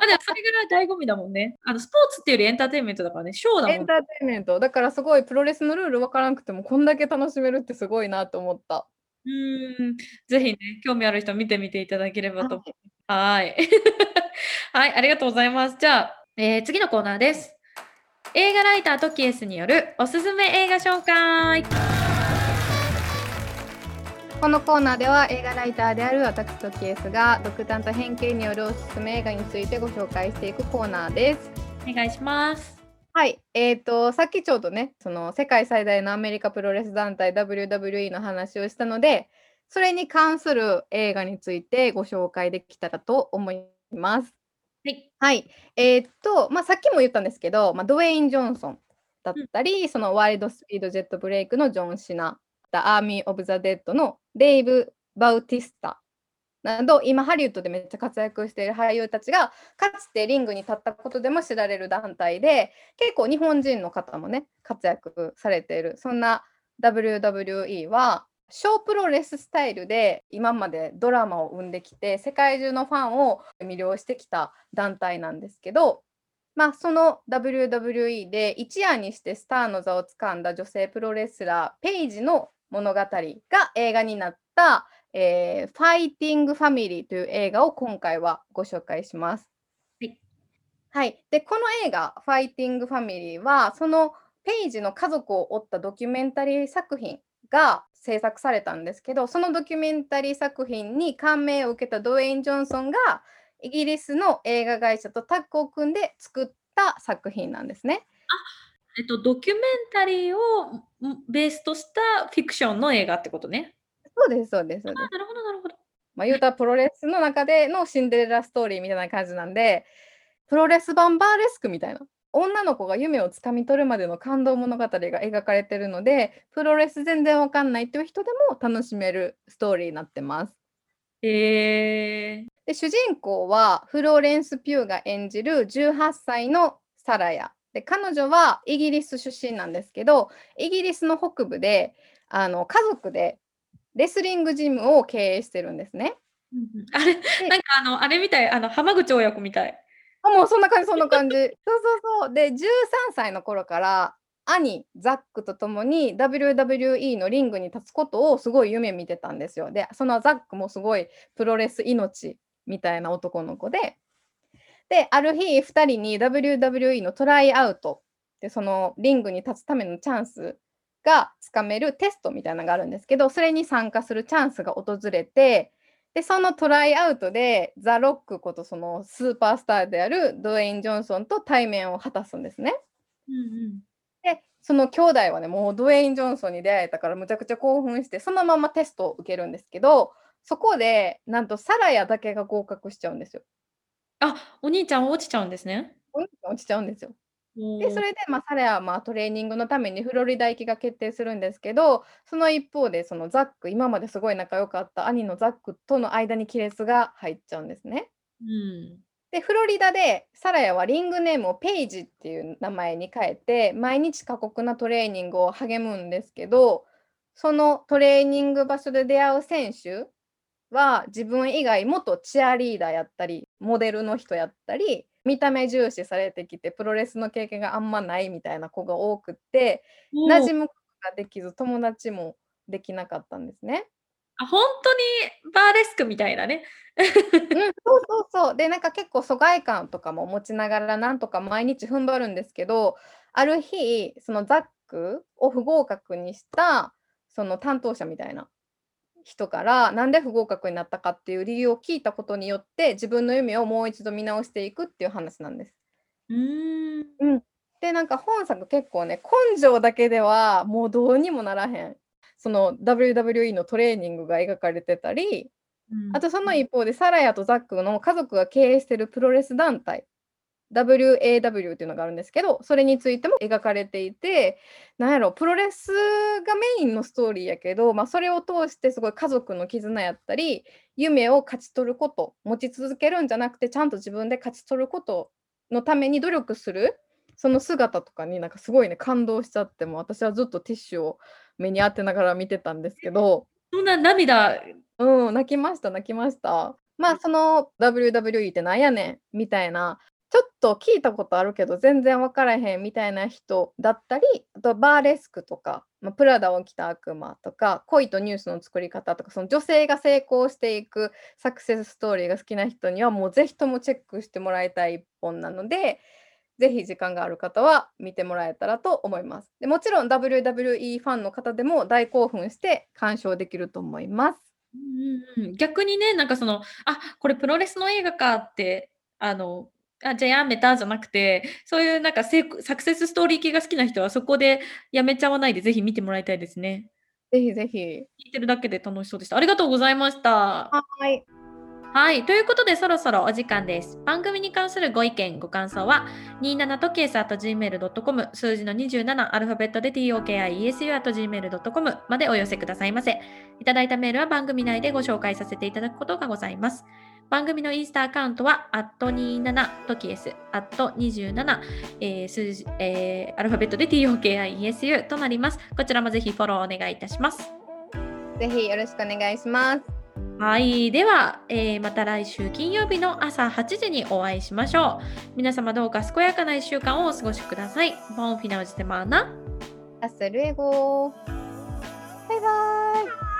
[0.00, 1.56] あでもそれぐらい醍醐味だもんね。
[1.64, 3.70] あのスポーツっていうよりエンターテインメントだからね、ショーだもん。
[3.72, 4.58] エンターテインメント。
[4.58, 8.86] だからすごいプロレスのルール分からなくても、こんだけ楽しめるってすごいなと思った。
[9.24, 9.96] うん、
[10.28, 12.74] ぜひね、興味ある人見てみていただければと思い
[13.06, 13.18] ます。
[13.18, 13.56] はい。
[14.72, 15.76] はい、ありがとうございます。
[15.78, 17.54] じゃあ、えー、次のコーナーです。
[18.34, 21.62] 映画ライタートキエスによるおすすめ映画紹介。
[24.40, 31.50] このコーナーでは映画ライターである私トキエスが独断と偏見によるおすすめ映画についてご紹介していくコーナーです。
[31.88, 32.81] お願いします。
[33.14, 39.28] はい、えーと、さっきちょうどね、その世界最大のアメリカプロレス団体 WWE の話をしたので、
[39.68, 44.34] それに関する映画についてご紹介できたらと思います。
[44.84, 45.12] はい。
[45.18, 45.50] はい。
[45.76, 48.78] えー、っと、まあ、さっきも言ったんですけど、まあ、ドウェイン・ジョンソン
[49.22, 52.38] だったり、うん、そのワイルドスピードジェットブレイクのジョン・シナ、
[52.72, 56.01] アーミー・オブ・ザ・デッドのデイブ・バウティスタ
[56.62, 65.96] など今ハリウッドでめっちゃ活躍している俳優たちがかつてリングに立ったことでも知られる団体で結構日本人の方もね活躍されている。
[65.96, 66.44] そんな
[66.82, 76.02] WWE は小プロレススタイルで今までドラマを生んできて世界中のファンを魅了してきた団体なんですけど、
[76.54, 83.08] まあ、その WWE で一夜にしてスターの座をつかんだ女性プロレスラーペイジの物語が
[83.74, 89.48] 映画になった「えー、ファイティング・ファミリー」という映画を今回はご紹介します。
[90.00, 90.20] はい、
[90.90, 103.22] はい、でこの映画「ファイティング・ファミリーは」そのペイジの家族を追ったドキュメンタリー作品が制作されたんですけどそのドキュメンタリー作品に感銘を受けたドウェイン・ジョンソンが
[103.62, 108.04] イギリスの映画会社とタッグを組んで作った作品なんですね。
[108.04, 108.62] あ
[108.98, 110.40] えっと、ドキュメンタリーを
[111.28, 113.74] ベースとしたフィクションの映画ってことね。
[114.16, 115.10] そうです、そうです、そうです。
[115.10, 115.74] なるほど、なるほど。
[116.14, 119.84] まあ、言うたらプロレスの中でのシンデレラストーリーみたいな感じなんで、
[120.48, 122.00] プロレス版バーレスクみたいな。
[122.34, 130.54] 女の子が夢をつかみ取るまでの感動物語が描かれてるので、プロレス全然わかんないっていう人でも楽しめるストーリーになってます。
[131.22, 137.52] えー、で主人公はフローレンス・ピューが演じる18歳のサラヤ。
[137.74, 141.94] で彼女はイギリス出身なんですけど、イギリスの北部で
[142.28, 143.38] あの家族で
[143.94, 146.14] レスリングジムを経営してるんですね。
[146.92, 149.78] あれ、なんかあの、あれみたい、あの浜口親子みたい。
[150.22, 151.36] あもうそんな感じ、そんな感じ。
[151.36, 152.34] そうそうそう。
[152.34, 152.66] で、13
[153.14, 154.14] 歳の頃から
[154.44, 159.70] 兄ザックと共に WWE のリングに立つことをすごい夢見てたんですよ。
[159.70, 163.98] で、そのザックもすごいプロレス命みたいな男の子で、
[164.88, 168.02] で、ある日、2人に WWE のトライアウト
[168.40, 170.58] で、そのリングに立つためのチャンス
[171.04, 175.72] がつかめるテストみたいなのがあるんですけど、それに参加するチャンスが訪れて、
[176.14, 182.74] で、そのトライアウトで、ザ・ロックことそのスーパースターであるドウェイン・ジョンソンと対面を果たすんですね。
[183.28, 183.38] うんう
[183.68, 183.80] ん、
[184.22, 190.12] で、その兄弟はね、もうドウェイン・ジョンソンに出会えたからむちゃくちゃ興奮して、そのままテストを受けるんですけど、
[190.44, 193.42] そこで、なんとサラヤだけが合格しちゃうんですよ。
[194.20, 195.96] あ、お兄ちゃん落ちちゃうんですね。
[196.12, 197.14] お兄ちゃん落ちちゃうんですよ。
[197.54, 208.10] で、それで、まあ、サラヤは、まあ、トレーニングのためにフロリダ行きが決定するんですけど、その一方で、そのザック、今まですごい仲良かった兄のザックとの間に亀裂が入っちゃうんですね。
[208.40, 208.98] うん。
[209.30, 216.86] で、フロリダでサラヤはリングネームをペイジっていう名前に変えて、毎日過酷なトレーニングを励むんですけど、
[217.34, 220.06] そのトレーニング場所で出会う選手
[220.70, 232.36] は自分以外元チアリーダーやったりモデルの人やったり見た目重視されてきてプロレスの経験があんまないみたいな子が多くって馴染むことができず友達も
[232.68, 233.86] できなかったんですね。
[234.38, 234.92] あ本当
[235.48, 236.64] にバーレスクみたいなね。
[236.96, 237.72] うん、そう
[238.08, 238.56] そうそう。
[238.56, 242.96] でなんか結構疎外感とかも持ちながらなんとか毎日踏ん張るんですけど
[243.32, 246.94] ある日そのザックを不合格にした
[247.28, 248.48] その担当者みたいな
[249.24, 255.74] 人からなんで不合格になったかっていう理由を聞いたことによって自分の夢をもう一度見直していくっていう話なんです。
[256.28, 257.06] うーん。
[257.20, 257.42] うん、
[257.80, 259.20] でなんか本作結構ね
[259.52, 261.96] 根性だけではもうどうにもならへん
[262.38, 265.50] その WWE のトレーニングが描かれてたり、
[265.90, 270.04] うん、あとその一方でサラヤとザックの家族が経営してるプロレス団体
[270.72, 274.58] WAW っていうのがあるんですけど、それについても描かれていて、
[274.98, 280.64] なんやろ、プロレスがメインのストーリーやけど、まあ、それを通してすごい家族の絆やったり、
[280.96, 285.30] 夢を勝ち取ること、持ち続けるんじゃなくて、ちゃんと自分で勝ち取ること
[285.70, 286.98] のために努力する、
[287.36, 291.18] その姿とかになんかすごいね、感動しちゃっても、私はずっとティッシュを
[291.58, 294.62] 目に当てながら見てたんですけど、そんな涙
[294.98, 296.76] うん、泣きました、泣きました。
[296.98, 299.98] まあその WWE ってなんやねんみたいな
[300.32, 304.24] ちょっと聞いたことあるけど全然分からへんみたいな人だったり
[304.54, 316.00] あとバーレスクとか、まあ、プラダを着た悪魔とか恋とニュースの作り方とかその女性が成功していくサクセスストーリーが好きな人にはもうぜひともチェックしてもらいたい一本なので
[316.58, 319.52] ぜひ時間がある方は見てもらえたらと思います。
[319.60, 324.40] でもちろん WWE ファンの方でも大興奮して鑑賞できると思います。
[325.36, 329.68] うん、逆にねなんかそのあこれプロレスの映画かってあの
[330.02, 332.42] あ、じゃあやめたじゃなくて、そういうなんかサ
[332.76, 336.86] クセスストーリー系が好きな人はそこでやめちゃわないでぜひ見てもらいたいですね。
[337.30, 337.78] ぜひぜひ。
[337.78, 339.36] 聞いてるだけで楽しそうでした。
[339.36, 340.30] ありがとうございました。
[340.70, 341.24] はい。
[341.94, 342.24] はい。
[342.24, 343.98] ということで、そろそろお時間です。
[344.06, 346.06] 番組に関するご意見、ご感想は、
[346.40, 353.20] 27とケース gmail.com、数字の27、アルファベットで tokiesu gmail.com までお寄せくださいませ。
[353.60, 356.82] いただいたメールは番組内でご紹介させていただくことがございます。
[357.30, 361.60] 番組のインスタアカウントは、アット27トキエス、アット27、
[362.00, 365.58] えー、数字、えー、アルファベットで TOKIESU となります。
[365.76, 367.50] こちらもぜひフォローお願いいたします。
[368.38, 369.82] ぜひよろしくお願いします。
[370.38, 370.90] はい。
[370.90, 375.36] では、えー、また来週金曜日の朝8時にお会いしましょう。
[375.36, 377.94] 皆様どうか健やかな1週間をお過ごしください。
[378.16, 379.32] ボンフィナウジテマーナ。
[380.02, 381.12] Hasta luego.
[382.28, 383.31] Bye bye.